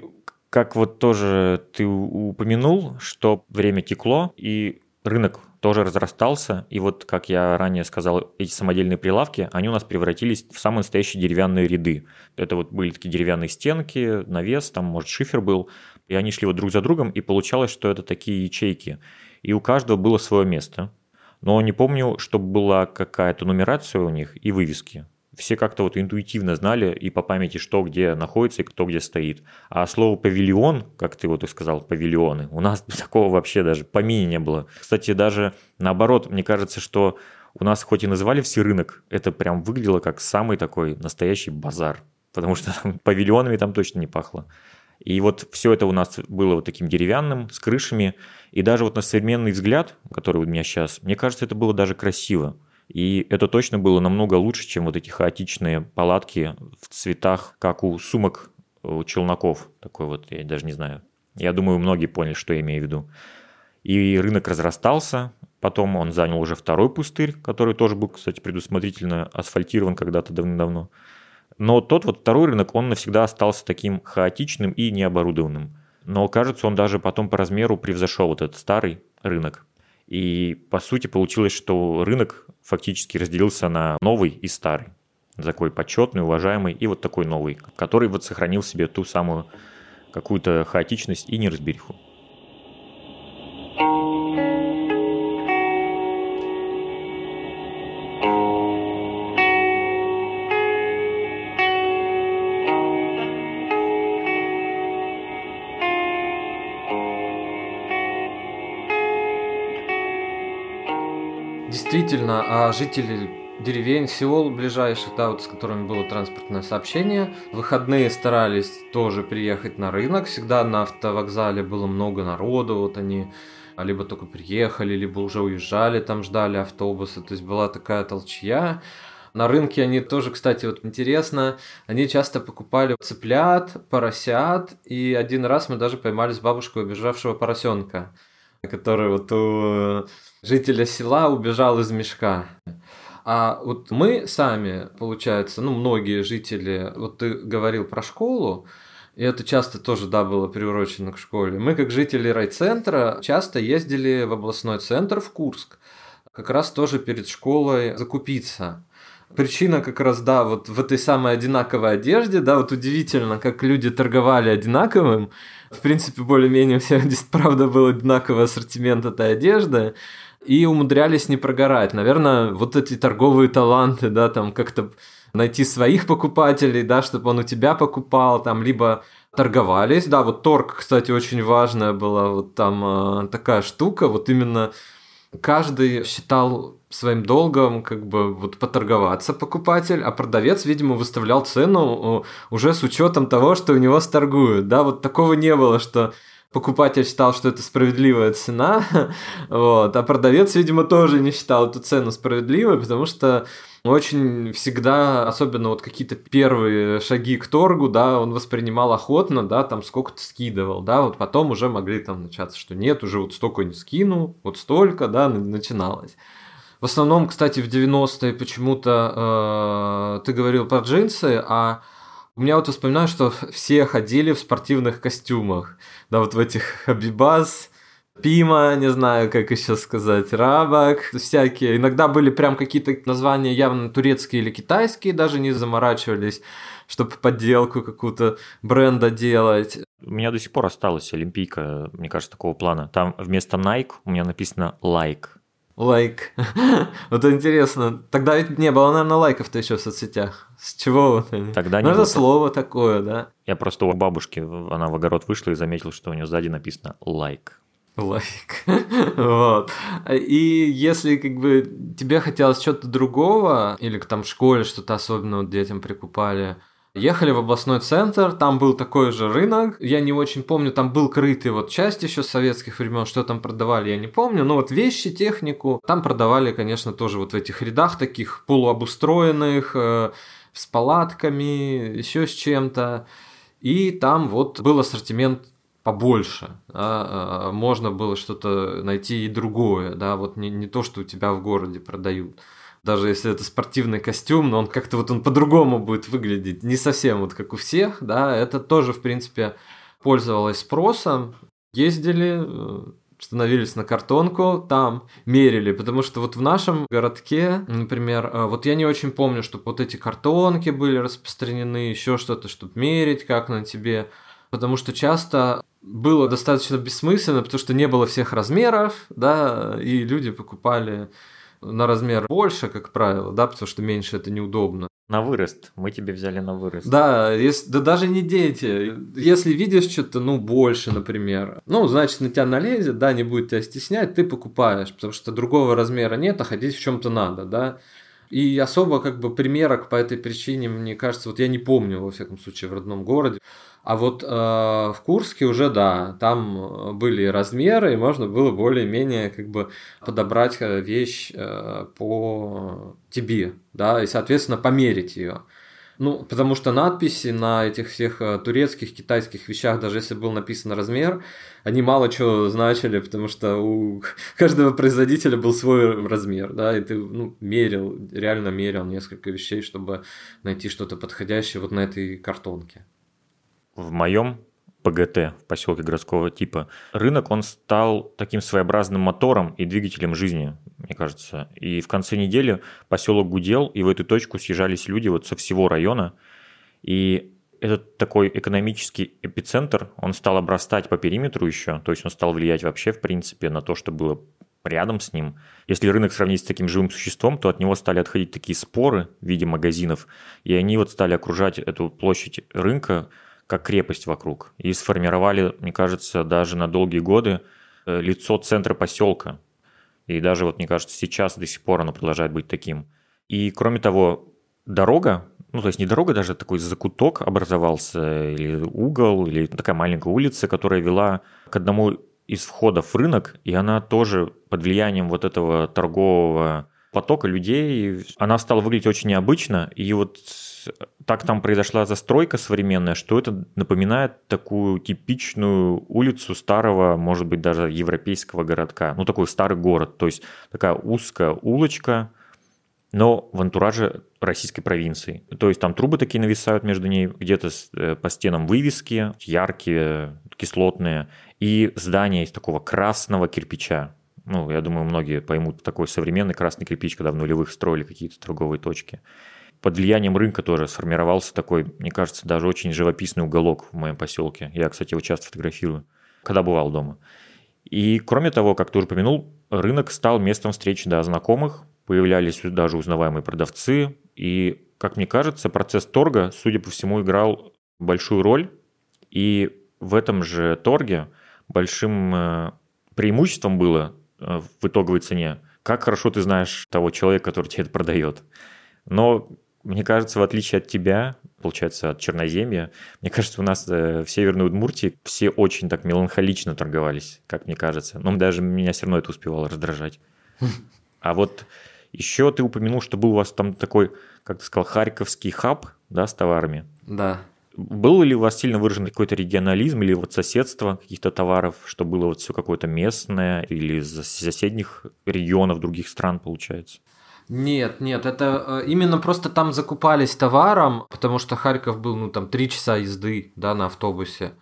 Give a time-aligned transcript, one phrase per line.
[0.49, 7.29] как вот тоже ты упомянул, что время текло, и рынок тоже разрастался, и вот, как
[7.29, 12.05] я ранее сказал, эти самодельные прилавки, они у нас превратились в самые настоящие деревянные ряды.
[12.35, 15.69] Это вот были такие деревянные стенки, навес, там, может, шифер был,
[16.07, 18.99] и они шли вот друг за другом, и получалось, что это такие ячейки.
[19.41, 20.93] И у каждого было свое место.
[21.41, 25.05] Но не помню, чтобы была какая-то нумерация у них и вывески
[25.37, 29.43] все как-то вот интуитивно знали и по памяти, что где находится и кто где стоит.
[29.69, 34.25] А слово павильон, как ты вот и сказал, павильоны, у нас такого вообще даже помини
[34.25, 34.67] не было.
[34.79, 37.17] Кстати, даже наоборот, мне кажется, что
[37.53, 42.03] у нас хоть и называли все рынок, это прям выглядело как самый такой настоящий базар,
[42.33, 44.47] потому что там, павильонами там точно не пахло.
[44.99, 48.15] И вот все это у нас было вот таким деревянным, с крышами.
[48.51, 51.93] И даже вот на современный взгляд, который у меня сейчас, мне кажется, это было даже
[51.93, 52.57] красиво.
[52.87, 57.97] И это точно было намного лучше, чем вот эти хаотичные палатки в цветах, как у
[57.99, 58.51] сумок
[58.83, 59.69] у челноков.
[59.79, 61.01] Такой вот, я даже не знаю.
[61.35, 63.09] Я думаю, многие поняли, что я имею в виду.
[63.83, 69.95] И рынок разрастался, потом он занял уже второй пустырь, который тоже был, кстати, предусмотрительно асфальтирован
[69.95, 70.89] когда-то давно-давно.
[71.57, 75.77] Но тот вот второй рынок, он навсегда остался таким хаотичным и необорудованным.
[76.05, 79.66] Но кажется, он даже потом по размеру превзошел вот этот старый рынок.
[80.07, 84.87] И по сути получилось, что рынок фактически разделился на новый и старый.
[85.35, 89.47] Такой почетный, уважаемый и вот такой новый, который вот сохранил себе ту самую
[90.11, 91.95] какую-то хаотичность и неразбериху.
[111.97, 113.27] Действительно, а жители
[113.59, 117.33] деревень, сел ближайших, да, вот с которыми было транспортное сообщение.
[117.51, 120.27] Выходные старались тоже приехать на рынок.
[120.27, 123.33] Всегда на автовокзале было много народу, вот они
[123.79, 127.21] либо только приехали, либо уже уезжали, там ждали автобуса.
[127.21, 128.83] То есть была такая толчья.
[129.33, 135.67] На рынке они тоже, кстати, вот интересно, они часто покупали цыплят, поросят, и один раз
[135.67, 138.13] мы даже поймали с бабушкой убежавшего поросенка,
[138.61, 140.05] который вот у
[140.41, 142.45] жителя села убежал из мешка.
[143.25, 148.65] А вот мы сами, получается, ну, многие жители, вот ты говорил про школу,
[149.17, 151.59] и это часто тоже, да, было приурочено к школе.
[151.59, 155.77] Мы, как жители райцентра, часто ездили в областной центр в Курск,
[156.31, 158.85] как раз тоже перед школой закупиться.
[159.35, 163.89] Причина как раз, да, вот в этой самой одинаковой одежде, да, вот удивительно, как люди
[163.89, 165.31] торговали одинаковым.
[165.69, 169.95] В принципе, более-менее у всех здесь, правда, был одинаковый ассортимент этой одежды
[170.47, 171.93] и умудрялись не прогорать.
[171.93, 174.91] Наверное, вот эти торговые таланты, да, там как-то
[175.33, 179.03] найти своих покупателей, да, чтобы он у тебя покупал, там, либо
[179.35, 184.71] торговались, да, вот торг, кстати, очень важная была вот там э, такая штука, вот именно
[185.41, 192.73] каждый считал своим долгом как бы вот поторговаться покупатель, а продавец, видимо, выставлял цену уже
[192.73, 194.67] с учетом того, что у него сторгуют.
[194.67, 196.13] Да, вот такого не было, что
[196.51, 198.83] покупатель считал, что это справедливая цена,
[199.49, 203.45] вот, а продавец, видимо, тоже не считал эту цену справедливой, потому что
[203.83, 209.83] очень всегда, особенно вот какие-то первые шаги к торгу, да, он воспринимал охотно, да, там
[209.83, 213.73] сколько-то скидывал, да, вот потом уже могли там начаться, что нет, уже вот столько не
[213.73, 216.15] скину, вот столько, да, начиналось.
[216.79, 221.81] В основном, кстати, в 90-е почему-то э, ты говорил про джинсы, а
[222.37, 225.77] у меня вот воспоминаю, что все ходили в спортивных костюмах.
[226.11, 227.71] Да, вот в этих Абибас,
[228.21, 231.77] Пима, не знаю, как еще сказать, Рабак, всякие.
[231.77, 236.41] Иногда были прям какие-то названия явно турецкие или китайские, даже не заморачивались,
[236.87, 239.79] чтобы подделку какую-то бренда делать.
[240.05, 242.87] У меня до сих пор осталась Олимпийка, мне кажется, такого плана.
[242.87, 245.25] Там вместо Nike у меня написано Like.
[245.77, 246.31] Лайк.
[247.11, 248.01] вот интересно.
[248.09, 250.49] Тогда ведь не было, наверное, лайков-то еще в соцсетях.
[250.59, 251.53] С чего вот они?
[251.53, 253.29] Тогда не ну, это слово такое, да?
[253.45, 256.95] Я просто у бабушки, она в огород вышла и заметил, что у нее сзади написано
[256.99, 257.61] лайк.
[257.95, 258.63] Лайк.
[259.17, 259.71] вот.
[260.09, 261.61] И если как бы
[261.95, 266.57] тебе хотелось чего-то другого, или там в школе что-то особенно вот детям прикупали,
[266.97, 271.09] Ехали в областной центр, там был такой же рынок, я не очень помню, там был
[271.09, 275.11] крытый вот часть еще советских времен, что там продавали, я не помню, но вот вещи,
[275.11, 280.11] технику, там продавали, конечно, тоже вот в этих рядах таких полуобустроенных, э,
[280.53, 283.05] с палатками, еще с чем-то,
[283.61, 285.43] и там вот был ассортимент
[285.83, 291.01] побольше, да, э, можно было что-то найти и другое, да, вот не, не то, что
[291.01, 292.39] у тебя в городе продают
[292.87, 297.19] даже если это спортивный костюм, но он как-то вот он по-другому будет выглядеть, не совсем
[297.19, 299.57] вот как у всех, да, это тоже, в принципе,
[300.01, 301.35] пользовалось спросом,
[301.73, 302.85] ездили, э,
[303.19, 308.75] становились на картонку, там мерили, потому что вот в нашем городке, например, э, вот я
[308.75, 313.65] не очень помню, чтобы вот эти картонки были распространены, еще что-то, чтобы мерить, как на
[313.65, 314.09] тебе,
[314.49, 320.31] потому что часто было достаточно бессмысленно, потому что не было всех размеров, да, и люди
[320.31, 321.09] покупали
[321.61, 324.87] на размер больше, как правило, да, потому что меньше это неудобно.
[325.09, 325.71] На вырост.
[325.77, 326.85] Мы тебе взяли на вырост.
[326.85, 328.93] Да, если, да даже не дети.
[329.15, 333.61] Если видишь что-то, ну, больше, например, ну, значит, на тебя налезет, да, не будет тебя
[333.61, 337.79] стеснять, ты покупаешь, потому что другого размера нет, а ходить в чем-то надо, да.
[338.29, 342.11] И особо как бы примерок по этой причине, мне кажется, вот я не помню, во
[342.11, 343.39] всяком случае, в родном городе.
[343.87, 349.47] А вот э, в Курске уже, да, там были размеры, и можно было более-менее как
[349.47, 349.69] бы
[350.01, 355.43] подобрать э, вещь э, по тебе, да, и, соответственно, померить ее.
[355.99, 360.73] Ну, потому что надписи на этих всех э, турецких, китайских вещах, даже если был написан
[360.73, 361.23] размер,
[361.63, 364.03] они мало чего значили, потому что у
[364.37, 370.03] каждого производителя был свой размер, да, и ты ну, мерил, реально мерил несколько вещей, чтобы
[370.43, 372.83] найти что-то подходящее вот на этой картонке
[373.77, 374.39] в моем
[374.83, 380.95] ПГТ в поселке городского типа, рынок, он стал таким своеобразным мотором и двигателем жизни, мне
[380.95, 381.49] кажется.
[381.55, 385.67] И в конце недели поселок гудел, и в эту точку съезжались люди вот со всего
[385.67, 386.13] района.
[386.81, 392.33] И этот такой экономический эпицентр, он стал обрастать по периметру еще, то есть он стал
[392.33, 394.21] влиять вообще, в принципе, на то, что было
[394.63, 395.35] рядом с ним.
[395.67, 399.25] Если рынок сравнить с таким живым существом, то от него стали отходить такие споры в
[399.25, 400.07] виде магазинов,
[400.43, 403.09] и они вот стали окружать эту площадь рынка
[403.47, 404.53] как крепость вокруг.
[404.57, 407.41] И сформировали, мне кажется, даже на долгие годы
[407.85, 409.39] э, лицо центра поселка.
[410.05, 412.87] И даже вот, мне кажется, сейчас до сих пор оно продолжает быть таким.
[413.27, 414.33] И кроме того,
[414.65, 420.13] дорога, ну то есть не дорога, даже такой закуток образовался, или угол, или такая маленькая
[420.13, 425.23] улица, которая вела к одному из входов в рынок, и она тоже под влиянием вот
[425.23, 430.17] этого торгового потока людей, она стала выглядеть очень необычно, и вот
[431.05, 437.71] так там произошла застройка современная, что это напоминает такую типичную улицу старого, может быть, даже
[437.71, 438.93] европейского городка.
[438.97, 439.97] Ну, такой старый город.
[439.97, 442.11] То есть такая узкая улочка,
[442.91, 445.23] но в антураже российской провинции.
[445.39, 451.07] То есть там трубы такие нависают между ней, где-то э, по стенам вывески, яркие, кислотные,
[451.39, 453.95] и здание из такого красного кирпича.
[454.25, 458.59] Ну, я думаю, многие поймут такой современный красный кирпич, когда в нулевых строили какие-то торговые
[458.59, 459.01] точки
[459.61, 464.51] под влиянием рынка тоже сформировался такой, мне кажется, даже очень живописный уголок в моем поселке.
[464.53, 465.85] Я, кстати, его часто фотографирую,
[466.23, 466.97] когда бывал дома.
[467.65, 472.77] И кроме того, как ты уже упомянул, рынок стал местом встречи да, знакомых, появлялись даже
[472.77, 478.51] узнаваемые продавцы, и, как мне кажется, процесс торга, судя по всему, играл большую роль,
[479.09, 481.07] и в этом же торге
[481.47, 482.51] большим э,
[482.95, 485.39] преимуществом было э, в итоговой цене.
[485.63, 488.23] Как хорошо ты знаешь того человека, который тебе это продает.
[488.85, 489.27] Но
[489.67, 494.09] мне кажется, в отличие от тебя, получается, от Черноземья, мне кажется, у нас э, в
[494.09, 497.99] Северной Удмуртии все очень так меланхолично торговались, как мне кажется.
[497.99, 499.99] Но даже меня все равно это успевало раздражать.
[500.99, 501.45] А вот
[501.93, 503.91] еще ты упомянул, что был у вас там такой,
[504.23, 506.65] как ты сказал, харьковский хаб, да, с товарами.
[506.81, 507.21] Да.
[507.55, 512.07] Был ли у вас сильно выражен какой-то регионализм или вот соседство каких-то товаров, что было
[512.07, 516.79] вот все какое-то местное или из соседних регионов других стран, получается?
[517.29, 522.29] Нет, нет, это э, именно просто там закупались товаром, потому что Харьков был, ну, там,
[522.29, 524.33] три часа езды, да, на автобусе.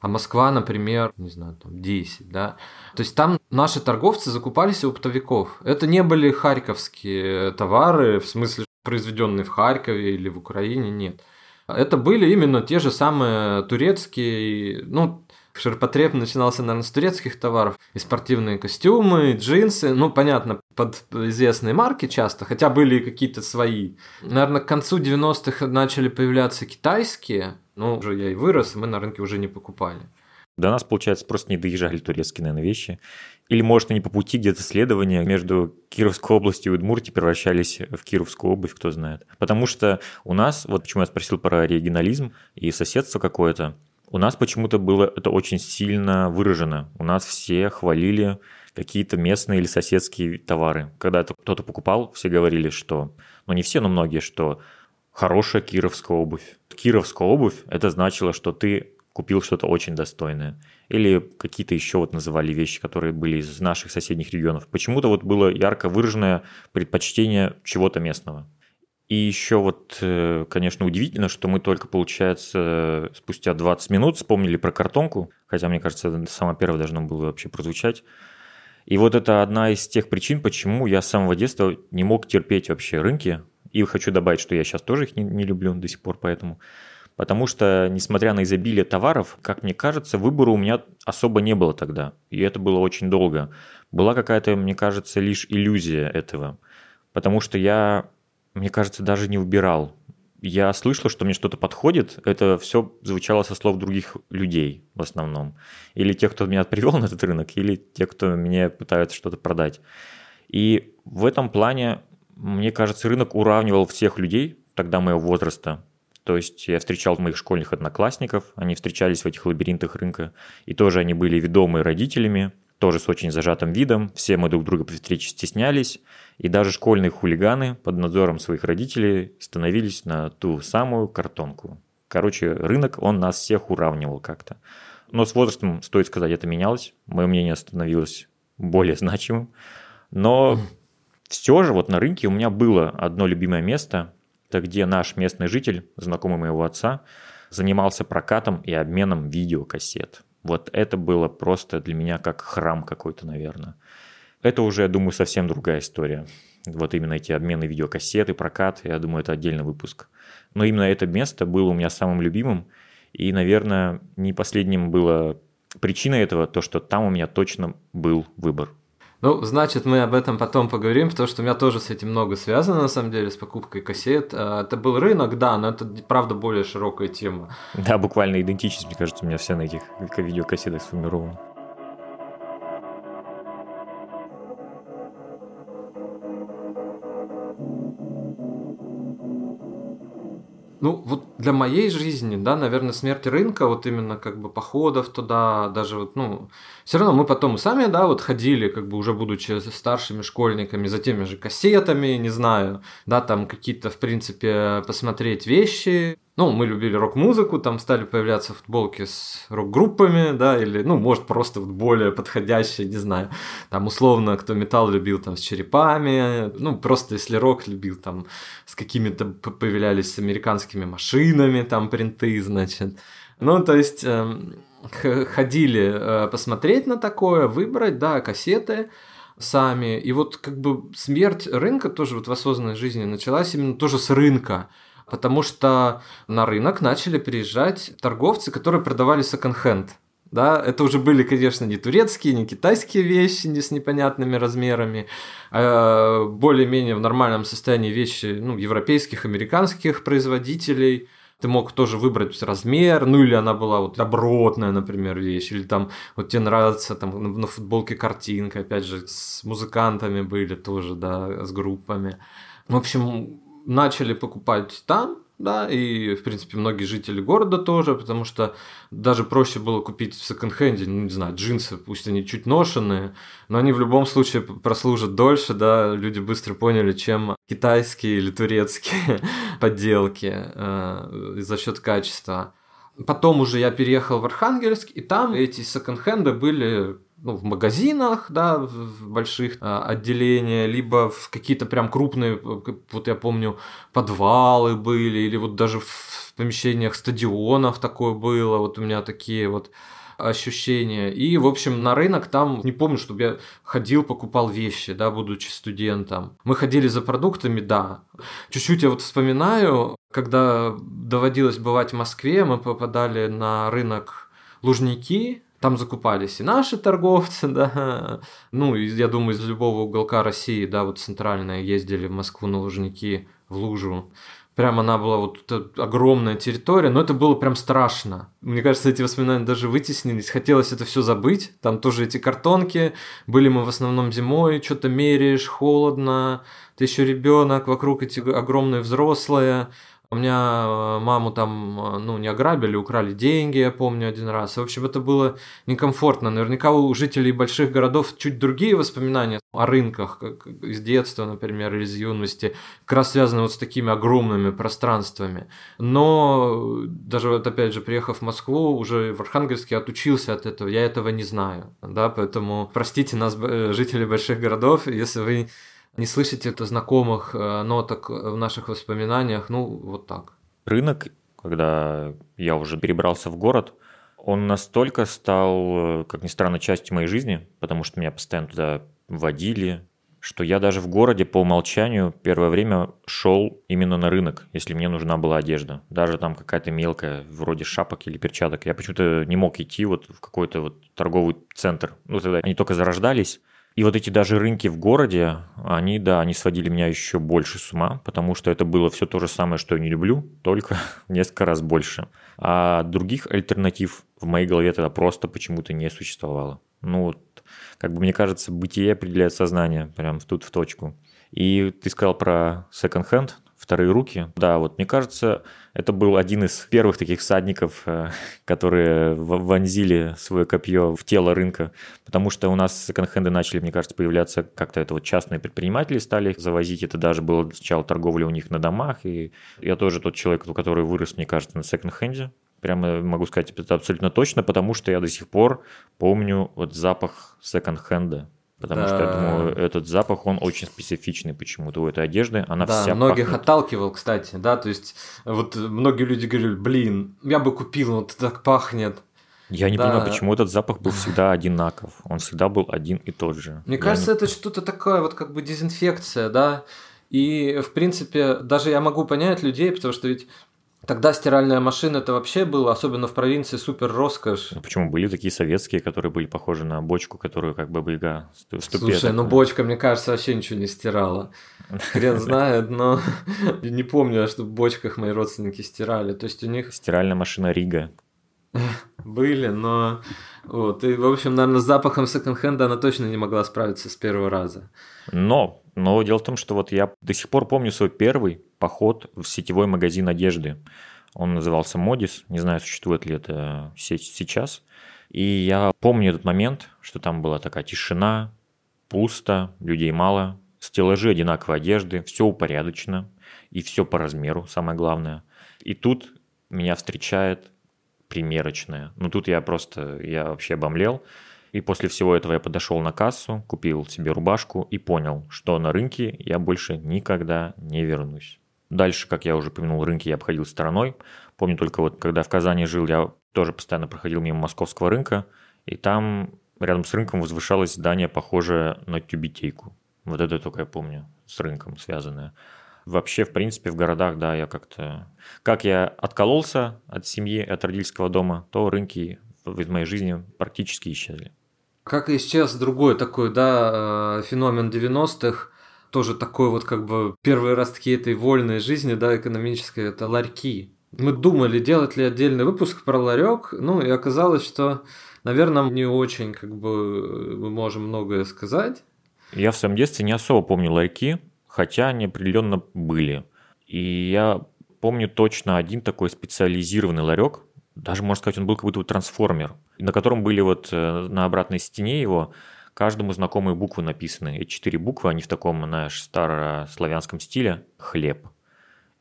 [0.00, 2.56] А Москва, например, не знаю, там 10, да.
[2.96, 5.60] То есть там наши торговцы закупались у оптовиков.
[5.62, 11.22] Это не были харьковские товары, в смысле произведенные в Харькове или в Украине, нет.
[11.68, 15.21] Это были именно те же самые турецкие, ну,
[15.60, 17.78] ширпотреб начинался, наверное, с турецких товаров.
[17.94, 23.42] И спортивные костюмы, и джинсы, ну, понятно, под известные марки часто, хотя были и какие-то
[23.42, 23.94] свои.
[24.22, 29.00] Наверное, к концу 90-х начали появляться китайские, ну, уже я и вырос, и мы на
[29.00, 30.00] рынке уже не покупали.
[30.58, 33.00] До нас, получается, просто не доезжали турецкие, наверное, вещи.
[33.48, 38.52] Или, может, они по пути где-то следования между Кировской областью и Удмуртией превращались в Кировскую
[38.52, 39.26] обувь, кто знает.
[39.38, 43.76] Потому что у нас, вот почему я спросил про регионализм и соседство какое-то,
[44.12, 46.90] у нас почему-то было это очень сильно выражено.
[46.98, 48.38] У нас все хвалили
[48.74, 50.92] какие-то местные или соседские товары.
[50.98, 53.14] Когда это кто-то покупал, все говорили, что,
[53.46, 54.60] ну не все, но многие, что
[55.10, 56.58] хорошая кировская обувь.
[56.68, 60.60] Кировская обувь– это значило, что ты купил что-то очень достойное.
[60.90, 64.68] Или какие-то еще вот называли вещи, которые были из наших соседних регионов.
[64.68, 68.46] Почему-то вот было ярко выраженное предпочтение чего-то местного.
[69.12, 74.72] И еще вот, э, конечно, удивительно, что мы только, получается, спустя 20 минут вспомнили про
[74.72, 78.04] картонку, хотя, мне кажется, это самое первое должно было вообще прозвучать.
[78.86, 82.70] И вот это одна из тех причин, почему я с самого детства не мог терпеть
[82.70, 83.42] вообще рынки.
[83.70, 86.58] И хочу добавить, что я сейчас тоже их не, не люблю до сих пор, поэтому.
[87.14, 91.74] Потому что, несмотря на изобилие товаров, как мне кажется, выбора у меня особо не было
[91.74, 92.14] тогда.
[92.30, 93.50] И это было очень долго.
[93.90, 96.56] Была какая-то, мне кажется, лишь иллюзия этого.
[97.12, 98.08] Потому что я
[98.54, 99.96] мне кажется, даже не выбирал.
[100.40, 105.56] Я слышал, что мне что-то подходит, это все звучало со слов других людей в основном.
[105.94, 109.80] Или тех, кто меня привел на этот рынок, или тех, кто мне пытается что-то продать.
[110.48, 112.00] И в этом плане,
[112.34, 115.84] мне кажется, рынок уравнивал всех людей тогда моего возраста.
[116.24, 120.32] То есть я встречал моих школьных одноклассников, они встречались в этих лабиринтах рынка,
[120.66, 124.82] и тоже они были ведомые родителями, тоже с очень зажатым видом, все мы друг друга
[124.82, 126.00] при встрече стеснялись,
[126.38, 131.80] и даже школьные хулиганы под надзором своих родителей становились на ту самую картонку.
[132.08, 134.56] Короче, рынок, он нас всех уравнивал как-то.
[135.12, 138.26] Но с возрастом, стоит сказать, это менялось, мое мнение становилось
[138.58, 139.52] более значимым.
[140.10, 140.58] Но
[141.28, 144.12] все же вот на рынке у меня было одно любимое место,
[144.48, 147.02] это где наш местный житель, знакомый моего отца,
[147.48, 150.24] занимался прокатом и обменом видеокассет.
[150.42, 153.76] Вот это было просто для меня как храм какой-то, наверное.
[154.42, 156.26] Это уже, я думаю, совсем другая история.
[156.66, 160.08] Вот именно эти обмены видеокассеты, прокат, я думаю, это отдельный выпуск.
[160.54, 162.66] Но именно это место было у меня самым любимым.
[163.12, 165.40] И, наверное, не последним было
[165.80, 168.70] причина этого, то, что там у меня точно был выбор.
[169.22, 172.34] Ну, значит, мы об этом потом поговорим, потому что у меня тоже с этим много
[172.34, 174.34] связано, на самом деле, с покупкой кассет.
[174.34, 177.48] А, это был рынок, да, но это, правда, более широкая тема.
[177.74, 179.82] Да, буквально идентичность, мне кажется, у меня все на этих
[180.18, 181.38] видеокассетах сформировано.
[190.82, 195.68] Ну, вот для моей жизни, да, наверное, смерть рынка, вот именно как бы походов туда,
[195.68, 196.50] даже вот, ну,
[196.84, 200.98] все равно мы потом сами, да, вот ходили, как бы уже будучи старшими школьниками, за
[200.98, 206.96] теми же кассетами, не знаю, да, там какие-то, в принципе, посмотреть вещи, ну, мы любили
[206.96, 212.88] рок-музыку, там стали появляться футболки с рок-группами, да, или, ну, может, просто вот более подходящие,
[212.88, 213.28] не знаю,
[213.68, 218.26] там, условно, кто металл любил, там, с черепами, ну, просто если рок любил, там,
[218.64, 222.98] с какими-то появлялись с американскими машинами, там, принты, значит.
[223.38, 224.34] Ну, то есть, э,
[224.90, 228.90] ходили э, посмотреть на такое, выбрать, да, кассеты,
[229.38, 229.98] сами.
[229.98, 234.10] И вот как бы смерть рынка тоже вот в осознанной жизни началась именно тоже с
[234.10, 234.68] рынка
[235.12, 239.90] потому что на рынок начали приезжать торговцы, которые продавали секонд-хенд.
[240.30, 245.06] Да, это уже были, конечно, не турецкие, не китайские вещи не с непонятными размерами,
[245.50, 251.08] а более-менее в нормальном состоянии вещи ну, европейских, американских производителей.
[251.42, 255.90] Ты мог тоже выбрать размер, ну или она была вот добротная, например, вещь, или там
[256.16, 261.50] вот тебе нравится там на футболке картинка, опять же, с музыкантами были тоже, да, с
[261.50, 262.16] группами.
[262.68, 268.54] В общем, начали покупать там, да, и, в принципе, многие жители города тоже, потому что
[268.92, 273.16] даже проще было купить в секонд-хенде, ну, не знаю, джинсы, пусть они чуть ношенные,
[273.48, 279.20] но они в любом случае прослужат дольше, да, люди быстро поняли, чем китайские или турецкие
[279.60, 282.54] подделки э, за счет качества.
[283.04, 288.58] Потом уже я переехал в Архангельск, и там эти секонд-хенды были ну, в магазинах, да,
[288.58, 293.58] в больших а, отделения, либо в какие-то прям крупные, вот я помню,
[293.92, 299.70] подвалы были, или вот даже в помещениях стадионов такое было, вот у меня такие вот
[300.18, 301.10] ощущения.
[301.12, 305.48] И, в общем, на рынок там, не помню, чтобы я ходил, покупал вещи, да, будучи
[305.48, 306.36] студентом.
[306.44, 308.02] Мы ходили за продуктами, да.
[308.50, 314.28] Чуть-чуть я вот вспоминаю, когда доводилось бывать в Москве, мы попадали на рынок
[314.62, 318.20] Лужники, там закупались и наши торговцы, да,
[318.50, 323.28] ну, я думаю, из любого уголка России, да, вот центральная, ездили в Москву на Лужники,
[323.48, 324.10] в Лужу.
[324.54, 328.28] Прям она была вот огромная территория, но это было прям страшно.
[328.42, 330.28] Мне кажется, эти воспоминания даже вытеснились.
[330.28, 331.52] Хотелось это все забыть.
[331.62, 332.92] Там тоже эти картонки.
[333.26, 336.42] Были мы в основном зимой, что-то меряешь, холодно.
[336.76, 339.68] Ты еще ребенок, вокруг эти огромные взрослые.
[340.12, 344.58] У меня э, маму там, э, ну, не ограбили, украли деньги, я помню один раз.
[344.58, 346.28] В общем, это было некомфортно.
[346.28, 351.84] Наверняка у жителей больших городов чуть другие воспоминания о рынках, как из детства, например, или
[351.84, 355.46] из юности, как раз связаны вот с такими огромными пространствами.
[355.78, 360.84] Но даже вот опять же, приехав в Москву, уже в Архангельске отучился от этого, я
[360.84, 365.48] этого не знаю, да, поэтому простите нас, э, жители больших городов, если вы
[365.96, 370.34] не слышите это знакомых э, ноток в наших воспоминаниях, ну, вот так.
[370.64, 371.08] Рынок,
[371.40, 373.74] когда я уже перебрался в город,
[374.16, 378.82] он настолько стал, э, как ни странно, частью моей жизни, потому что меня постоянно туда
[379.08, 379.86] водили,
[380.22, 384.88] что я даже в городе по умолчанию первое время шел именно на рынок, если мне
[384.88, 385.82] нужна была одежда.
[385.90, 388.64] Даже там какая-то мелкая, вроде шапок или перчаток.
[388.64, 391.94] Я почему-то не мог идти вот в какой-то вот торговый центр.
[392.06, 393.40] Ну, тогда они только зарождались.
[393.74, 397.72] И вот эти даже рынки в городе, они, да, они сводили меня еще больше с
[397.72, 400.76] ума, потому что это было все то же самое, что я не люблю, только
[401.08, 402.08] несколько раз больше.
[402.36, 406.60] А других альтернатив в моей голове тогда просто почему-то не существовало.
[406.82, 407.44] Ну вот,
[407.78, 410.96] как бы мне кажется, бытие определяет сознание, прям тут в точку.
[411.30, 413.30] И ты сказал про second-hand,
[413.62, 414.26] вторые руки.
[414.34, 418.10] Да, вот мне кажется, это был один из первых таких садников, э,
[418.44, 421.70] которые вонзили свое копье в тело рынка,
[422.04, 426.30] потому что у нас секонд-хенды начали, мне кажется, появляться как-то это вот частные предприниматели стали
[426.30, 430.16] их завозить, это даже было сначала торговля у них на домах, и я тоже тот
[430.16, 434.90] человек, который вырос, мне кажется, на секонд-хенде, прямо могу сказать это абсолютно точно, потому что
[434.90, 435.62] я до сих пор
[435.98, 438.28] помню вот запах секонд-хенда.
[438.62, 438.88] Потому да.
[438.88, 442.44] что, я думаю, этот запах, он очень специфичный почему-то у этой одежды.
[442.46, 443.40] Она да, вся многих пахнет.
[443.40, 444.94] отталкивал, кстати, да, то есть
[445.24, 449.02] вот многие люди говорили, блин, я бы купил, вот так пахнет.
[449.50, 449.88] Я не да.
[449.88, 451.90] понимаю, почему этот запах был всегда одинаков.
[452.04, 453.64] Он всегда был один и тот же.
[453.66, 454.16] Мне я кажется, не...
[454.16, 456.62] это что-то такое, вот как бы дезинфекция, да.
[457.10, 460.28] И, в принципе, даже я могу понять людей, потому что ведь
[460.86, 464.50] Тогда стиральная машина это вообще было, особенно в провинции, супер роскошь.
[464.50, 468.60] Ну, почему были такие советские, которые были похожи на бочку, которую как бы быга ступе.
[468.60, 471.30] Слушай, ну бочка, мне кажется, вообще ничего не стирала.
[471.92, 473.00] Хрен знает, но
[473.62, 476.14] не помню, что в бочках мои родственники стирали.
[476.14, 476.74] То есть у них...
[476.74, 477.92] Стиральная машина Рига.
[479.04, 480.02] Были, но...
[480.44, 484.28] Вот, и, в общем, наверное, с запахом секонд-хенда она точно не могла справиться с первого
[484.28, 484.70] раза.
[485.12, 489.10] Но, но дело в том, что вот я до сих пор помню свой первый поход
[489.14, 490.56] в сетевой магазин одежды.
[491.14, 494.62] Он назывался Модис, не знаю, существует ли это сейчас.
[495.10, 498.32] И я помню этот момент, что там была такая тишина,
[498.88, 503.08] пусто, людей мало, стеллажи одинаковой одежды, все упорядочено
[503.50, 505.22] и все по размеру, самое главное.
[505.60, 506.12] И тут
[506.50, 507.51] меня встречает
[508.12, 508.92] примерочная.
[508.96, 511.02] Ну тут я просто, я вообще обомлел.
[511.52, 515.72] И после всего этого я подошел на кассу, купил себе рубашку и понял, что на
[515.72, 518.38] рынке я больше никогда не вернусь.
[518.68, 520.94] Дальше, как я уже упомянул, рынки я обходил стороной.
[521.36, 525.26] Помню только вот, когда в Казани жил, я тоже постоянно проходил мимо московского рынка,
[525.64, 529.74] и там рядом с рынком возвышалось здание, похожее на тюбетейку.
[530.04, 532.34] Вот это только я помню, с рынком связанное.
[532.84, 535.08] Вообще, в принципе, в городах, да, я как-то...
[535.42, 541.32] Как я откололся от семьи, от родительского дома, то рынки в моей жизни практически исчезли.
[541.84, 545.48] Как исчез другой такой, да, э, феномен 90-х,
[545.90, 550.72] тоже такой вот как бы первые ростки этой вольной жизни, да, экономической, это ларьки.
[550.92, 554.82] Мы думали, делать ли отдельный выпуск про ларек, ну и оказалось, что,
[555.24, 558.84] наверное, не очень как бы мы можем многое сказать.
[559.32, 561.18] Я в своем детстве не особо помню ларьки,
[561.52, 563.24] хотя они определенно были.
[563.66, 564.40] И я
[564.80, 567.40] помню точно один такой специализированный ларек,
[567.74, 571.58] даже, можно сказать, он был как будто трансформер, на котором были вот э, на обратной
[571.58, 572.32] стене его
[572.72, 574.38] каждому знакомые буквы написаны.
[574.38, 577.66] Эти четыре буквы, они в таком, знаешь, старославянском стиле.
[577.76, 578.28] Хлеб.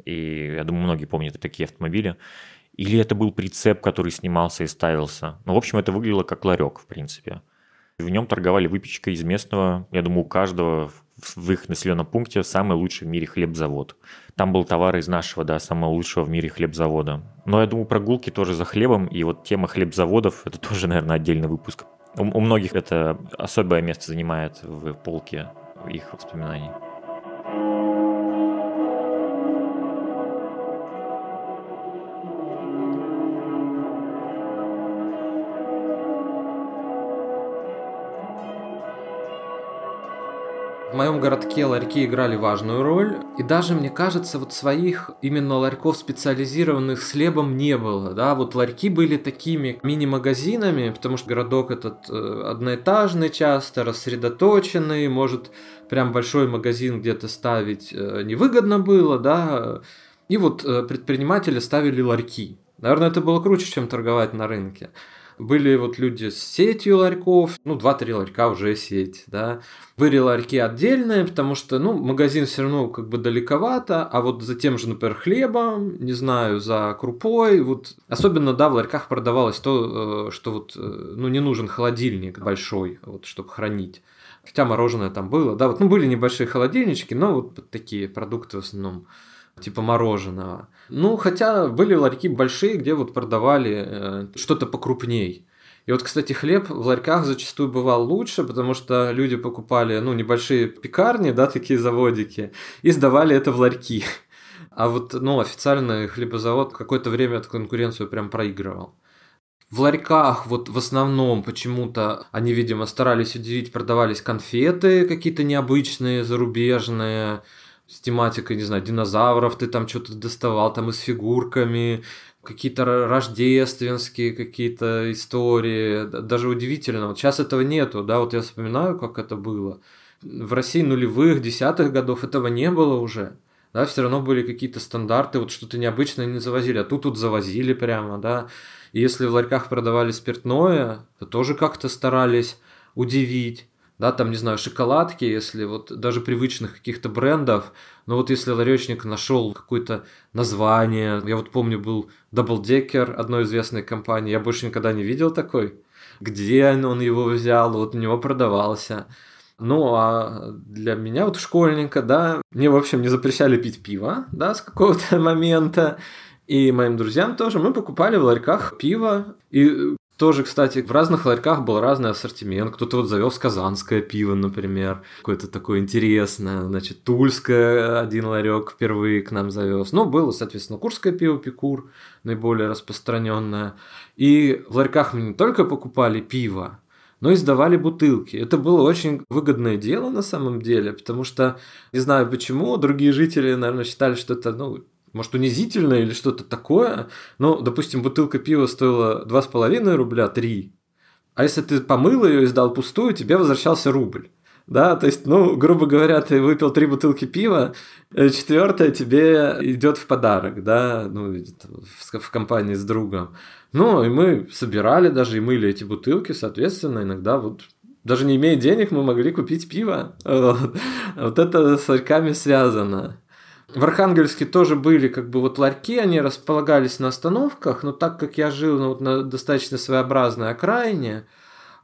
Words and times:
И 0.04 0.54
я 0.56 0.66
думаю, 0.66 0.84
многие 0.84 1.06
помнят 1.06 1.40
такие 1.40 1.66
автомобили. 1.66 2.18
Или 2.76 3.00
это 3.00 3.16
был 3.16 3.32
прицеп, 3.32 3.80
который 3.80 4.12
снимался 4.12 4.66
и 4.66 4.68
ставился. 4.68 5.38
Ну, 5.46 5.54
в 5.54 5.58
общем, 5.58 5.78
это 5.78 5.94
выглядело 5.94 6.24
как 6.24 6.44
ларек, 6.44 6.80
в 6.80 6.86
принципе. 6.86 7.42
В 7.98 8.10
нем 8.10 8.28
торговали 8.28 8.68
выпечкой 8.68 9.14
из 9.14 9.24
местного, 9.24 9.88
я 9.92 10.02
думаю, 10.02 10.26
у 10.26 10.28
каждого 10.28 10.92
их 11.52 11.70
населенном 11.70 12.06
пункте 12.06 12.44
самый 12.44 12.78
лучший 12.78 13.08
в 13.08 13.12
мире 13.12 13.28
хлебзавод. 13.28 13.96
Там 14.36 14.52
был 14.52 14.64
товар 14.64 14.98
из 14.98 15.08
нашего, 15.08 15.44
да, 15.44 15.60
самого 15.60 15.92
лучшего 15.92 16.24
в 16.24 16.30
мире 16.30 16.50
хлебзавода. 16.50 17.22
Но 17.46 17.62
я 17.62 17.68
думаю, 17.68 17.86
прогулки 17.86 18.30
тоже 18.30 18.54
за 18.54 18.66
хлебом, 18.66 19.08
и 19.08 19.24
вот 19.24 19.44
тема 19.44 19.68
хлебзаводов, 19.68 20.46
это 20.46 20.60
тоже, 20.60 20.88
наверное, 20.88 21.16
отдельный 21.18 21.48
выпуск. 21.48 21.86
У, 22.18 22.24
у 22.24 22.40
многих 22.40 22.76
это 22.76 23.18
особое 23.38 23.82
место 23.82 24.08
занимает 24.08 24.62
в 24.64 24.94
полке 24.94 25.50
их 25.90 26.14
воспоминаний. 26.14 26.70
Моем 41.02 41.20
городке 41.20 41.66
ларьки 41.66 42.06
играли 42.06 42.36
важную 42.36 42.84
роль, 42.84 43.18
и 43.40 43.42
даже, 43.42 43.74
мне 43.74 43.90
кажется, 43.90 44.38
вот 44.38 44.54
своих 44.54 45.10
именно 45.24 45.56
ларьков 45.58 45.98
специализированных 45.98 47.02
с 47.02 47.14
хлебом 47.14 47.58
не 47.58 47.76
было, 47.76 48.14
да, 48.14 48.36
вот 48.36 48.54
ларьки 48.54 48.88
были 48.88 49.18
такими 49.18 49.80
мини-магазинами, 49.82 50.92
потому 50.92 51.18
что 51.18 51.28
городок 51.28 51.72
этот 51.72 52.08
э, 52.08 52.44
одноэтажный 52.46 53.32
часто, 53.32 53.84
рассредоточенный, 53.84 55.08
может 55.08 55.50
прям 55.90 56.12
большой 56.12 56.48
магазин 56.48 57.02
где-то 57.02 57.28
ставить 57.28 57.92
э, 57.92 58.22
невыгодно 58.24 58.78
было, 58.78 59.18
да, 59.18 59.82
и 60.30 60.38
вот 60.38 60.64
э, 60.64 60.84
предприниматели 60.84 61.58
ставили 61.58 62.04
ларьки. 62.04 62.60
Наверное, 62.78 63.08
это 63.08 63.22
было 63.22 63.42
круче, 63.42 63.66
чем 63.66 63.88
торговать 63.88 64.34
на 64.34 64.48
рынке. 64.48 64.92
Были 65.42 65.76
вот 65.76 65.98
люди 65.98 66.30
с 66.30 66.38
сетью 66.40 66.98
ларьков, 66.98 67.60
ну, 67.64 67.76
2-3 67.76 68.14
ларька 68.14 68.48
уже 68.48 68.76
сеть, 68.76 69.24
да. 69.26 69.62
Были 69.98 70.20
ларьки 70.20 70.56
отдельные, 70.58 71.26
потому 71.26 71.56
что, 71.56 71.80
ну, 71.80 71.94
магазин 71.94 72.46
все 72.46 72.62
равно 72.62 72.90
как 72.90 73.10
бы 73.10 73.18
далековато, 73.18 74.06
а 74.06 74.22
вот 74.22 74.44
за 74.44 74.54
тем 74.54 74.78
же, 74.78 74.88
например, 74.88 75.16
хлебом, 75.16 75.98
не 76.00 76.14
знаю, 76.14 76.60
за 76.60 76.96
крупой, 77.00 77.60
вот 77.62 77.96
особенно, 78.08 78.54
да, 78.54 78.70
в 78.70 78.74
ларьках 78.74 79.08
продавалось 79.08 79.60
то, 79.60 80.28
э, 80.28 80.32
что 80.32 80.52
вот, 80.52 80.74
э, 80.76 80.80
ну, 80.80 81.28
не 81.28 81.40
нужен 81.40 81.68
холодильник 81.68 82.38
большой, 82.38 83.00
вот, 83.02 83.26
чтобы 83.26 83.50
хранить. 83.50 84.04
Хотя 84.46 84.64
мороженое 84.64 85.10
там 85.10 85.32
было, 85.32 85.56
да, 85.56 85.70
вот, 85.70 85.80
ну, 85.80 85.90
были 85.90 86.06
небольшие 86.06 86.46
холодильнички, 86.46 87.16
но 87.16 87.34
вот 87.34 87.72
такие 87.72 88.08
продукты 88.08 88.58
в 88.58 88.64
основном 88.64 89.08
типа 89.62 89.82
мороженого. 89.82 90.68
Ну, 90.90 91.18
хотя 91.18 91.68
были 91.68 91.96
ларьки 91.96 92.28
большие, 92.28 92.78
где 92.78 92.94
вот 92.94 93.14
продавали 93.14 93.86
э, 93.88 94.28
что-то 94.36 94.66
покрупней. 94.66 95.48
И 95.86 95.92
вот, 95.92 96.04
кстати, 96.04 96.34
хлеб 96.34 96.70
в 96.70 96.86
ларьках 96.86 97.26
зачастую 97.26 97.72
бывал 97.72 98.04
лучше, 98.04 98.44
потому 98.44 98.74
что 98.74 99.12
люди 99.12 99.36
покупали, 99.36 100.00
ну, 100.00 100.14
небольшие 100.14 100.68
пекарни, 100.68 101.32
да, 101.32 101.48
такие 101.48 101.80
заводики, 101.80 102.52
и 102.82 102.92
сдавали 102.92 103.36
это 103.36 103.52
в 103.52 103.60
ларьки. 103.60 104.04
А 104.70 104.88
вот, 104.88 105.14
ну, 105.14 105.40
официальный 105.40 106.08
хлебозавод 106.08 106.74
какое-то 106.74 107.10
время 107.10 107.38
эту 107.38 107.50
конкуренцию 107.50 108.08
прям 108.08 108.30
проигрывал. 108.30 108.96
В 109.72 109.80
ларьках 109.80 110.48
вот 110.48 110.70
в 110.70 110.78
основном 110.78 111.44
почему-то 111.44 112.28
они, 112.32 112.52
видимо, 112.54 112.86
старались 112.86 113.36
удивить, 113.36 113.72
продавались 113.72 114.22
конфеты 114.22 115.08
какие-то 115.08 115.44
необычные, 115.44 116.26
зарубежные, 116.26 117.42
с 117.92 118.00
тематикой, 118.00 118.56
не 118.56 118.64
знаю, 118.64 118.82
динозавров 118.82 119.58
ты 119.58 119.68
там 119.68 119.88
что-то 119.88 120.16
доставал, 120.16 120.72
там 120.74 120.90
и 120.90 120.94
с 120.94 121.00
фигурками, 121.00 122.04
какие-то 122.42 122.86
рождественские 122.86 124.34
какие-то 124.34 125.12
истории, 125.12 126.06
даже 126.06 126.48
удивительно. 126.48 127.08
Вот 127.08 127.18
сейчас 127.18 127.40
этого 127.40 127.62
нету, 127.62 128.04
да, 128.04 128.20
вот 128.20 128.34
я 128.34 128.42
вспоминаю, 128.42 128.98
как 128.98 129.20
это 129.20 129.36
было. 129.36 129.82
В 130.22 130.54
России 130.54 130.82
нулевых, 130.82 131.42
десятых 131.42 131.92
годов 131.92 132.24
этого 132.24 132.48
не 132.48 132.72
было 132.72 132.96
уже. 132.96 133.36
Да, 133.74 133.86
все 133.86 134.04
равно 134.04 134.22
были 134.22 134.44
какие-то 134.44 134.80
стандарты, 134.80 135.40
вот 135.40 135.52
что-то 135.52 135.78
необычное 135.78 136.26
не 136.26 136.40
завозили, 136.40 136.78
а 136.78 136.84
тут 136.84 137.04
тут 137.04 137.18
завозили 137.18 137.74
прямо, 137.74 138.18
да. 138.18 138.48
И 138.94 139.02
если 139.02 139.26
в 139.26 139.34
ларьках 139.34 139.70
продавали 139.70 140.12
спиртное, 140.12 141.06
то 141.20 141.26
тоже 141.26 141.56
как-то 141.56 141.90
старались 141.90 142.58
удивить 142.96 143.68
да, 144.02 144.12
там, 144.12 144.32
не 144.32 144.36
знаю, 144.36 144.58
шоколадки, 144.58 145.26
если 145.26 145.64
вот 145.64 145.96
даже 145.96 146.22
привычных 146.22 146.74
каких-то 146.74 147.08
брендов, 147.08 147.72
но 148.08 148.16
вот 148.16 148.32
если 148.32 148.50
ларечник 148.50 149.06
нашел 149.06 149.54
какое-то 149.54 150.06
название, 150.34 151.22
я 151.24 151.36
вот 151.36 151.52
помню, 151.52 151.80
был 151.80 152.10
Double 152.34 152.60
Decker 152.60 153.14
одной 153.14 153.44
известной 153.44 153.84
компании, 153.84 154.32
я 154.32 154.40
больше 154.40 154.66
никогда 154.66 154.92
не 154.92 155.04
видел 155.04 155.30
такой, 155.30 155.76
где 156.20 156.72
он 156.72 157.00
его 157.00 157.26
взял, 157.26 157.72
вот 157.74 157.94
у 157.94 158.00
него 158.00 158.18
продавался. 158.18 159.06
Ну, 159.60 159.94
а 159.94 160.50
для 160.52 160.96
меня, 160.96 161.26
вот 161.26 161.38
школьника, 161.38 162.02
да, 162.02 162.42
мне, 162.52 162.72
в 162.72 162.76
общем, 162.76 163.04
не 163.04 163.08
запрещали 163.08 163.56
пить 163.56 163.84
пиво, 163.84 164.26
да, 164.32 164.56
с 164.56 164.62
какого-то 164.62 165.20
момента. 165.20 166.00
И 166.48 166.72
моим 166.72 166.98
друзьям 166.98 167.36
тоже 167.36 167.60
мы 167.60 167.72
покупали 167.72 168.18
в 168.18 168.24
ларьках 168.24 168.80
пиво. 168.80 169.36
И 169.52 169.96
тоже, 170.22 170.44
кстати, 170.44 170.84
в 170.84 170.92
разных 170.92 171.26
ларьках 171.26 171.64
был 171.66 171.80
разный 171.80 172.12
ассортимент. 172.12 172.76
Кто-то 172.76 172.98
вот 172.98 173.08
завел 173.08 173.32
казанское 173.32 174.02
пиво, 174.02 174.36
например, 174.36 175.02
какое-то 175.18 175.48
такое 175.48 175.80
интересное. 175.80 176.62
Значит, 176.62 177.04
тульское 177.04 178.00
один 178.00 178.26
ларек 178.28 178.70
впервые 178.70 179.24
к 179.24 179.32
нам 179.32 179.50
завез. 179.50 179.92
Ну, 179.94 180.06
было, 180.06 180.30
соответственно, 180.30 180.78
курское 180.78 181.12
пиво 181.12 181.40
Пикур, 181.40 181.90
наиболее 182.24 182.70
распространенное. 182.70 183.74
И 184.16 184.64
в 184.70 184.78
ларьках 184.78 185.16
мы 185.16 185.22
не 185.22 185.34
только 185.34 185.66
покупали 185.66 186.22
пиво, 186.22 186.80
но 187.20 187.32
и 187.32 187.36
сдавали 187.36 187.76
бутылки. 187.76 188.36
Это 188.38 188.60
было 188.60 188.84
очень 188.84 189.24
выгодное 189.28 189.76
дело 189.76 190.12
на 190.12 190.22
самом 190.22 190.62
деле, 190.62 190.94
потому 190.94 191.24
что, 191.24 191.58
не 191.94 192.00
знаю 192.00 192.30
почему, 192.30 192.78
другие 192.78 193.12
жители, 193.12 193.56
наверное, 193.56 193.86
считали, 193.86 194.14
что 194.14 194.36
это, 194.36 194.52
ну, 194.52 194.84
может, 195.14 195.36
унизительно 195.36 195.96
или 195.96 196.14
что-то 196.14 196.44
такое. 196.44 197.10
Но, 197.38 197.60
допустим, 197.62 198.02
бутылка 198.02 198.40
пива 198.40 198.66
стоила 198.66 199.26
2,5 199.26 199.96
рубля, 199.96 200.28
3. 200.28 200.74
А 201.36 201.44
если 201.44 201.62
ты 201.62 201.80
помыл 201.80 202.26
ее 202.26 202.44
и 202.44 202.48
сдал 202.48 202.74
пустую, 202.74 203.14
тебе 203.14 203.38
возвращался 203.38 203.92
рубль. 203.92 204.30
Да, 204.68 204.96
то 204.96 205.08
есть, 205.08 205.26
ну, 205.26 205.58
грубо 205.58 205.86
говоря, 205.86 206.22
ты 206.22 206.42
выпил 206.42 206.70
три 206.70 206.86
бутылки 206.86 207.26
пива, 207.26 207.74
э, 208.14 208.30
четвертая 208.30 208.92
тебе 208.92 209.58
идет 209.60 209.98
в 209.98 210.06
подарок, 210.06 210.64
да, 210.64 211.10
ну, 211.10 211.36
в 211.98 212.32
компании 212.32 212.76
с 212.76 212.86
другом. 212.86 213.36
Ну, 213.74 214.04
и 214.04 214.10
мы 214.10 214.48
собирали 214.52 215.10
даже 215.10 215.38
и 215.38 215.42
мыли 215.42 215.68
эти 215.68 215.84
бутылки, 215.84 216.32
соответственно, 216.32 217.00
иногда 217.00 217.38
вот 217.38 217.64
даже 218.04 218.26
не 218.26 218.36
имея 218.38 218.56
денег, 218.56 218.92
мы 218.92 219.04
могли 219.04 219.32
купить 219.32 219.68
пиво. 219.70 220.16
Вот, 220.24 220.76
вот 221.16 221.40
это 221.40 221.78
с 221.78 221.90
ларьками 221.90 222.32
связано. 222.32 223.22
В 223.74 223.84
Архангельске 223.84 224.46
тоже 224.46 224.76
были 224.76 225.08
как 225.08 225.30
бы 225.30 225.40
вот 225.40 225.58
ларьки, 225.58 225.98
они 225.98 226.20
располагались 226.20 227.00
на 227.00 227.08
остановках, 227.08 227.84
но 227.84 227.92
так 227.92 228.20
как 228.20 228.38
я 228.38 228.52
жил 228.52 228.78
ну, 228.78 228.90
вот 228.90 229.02
на 229.02 229.24
достаточно 229.24 229.78
своеобразной 229.78 230.50
окраине, 230.50 231.26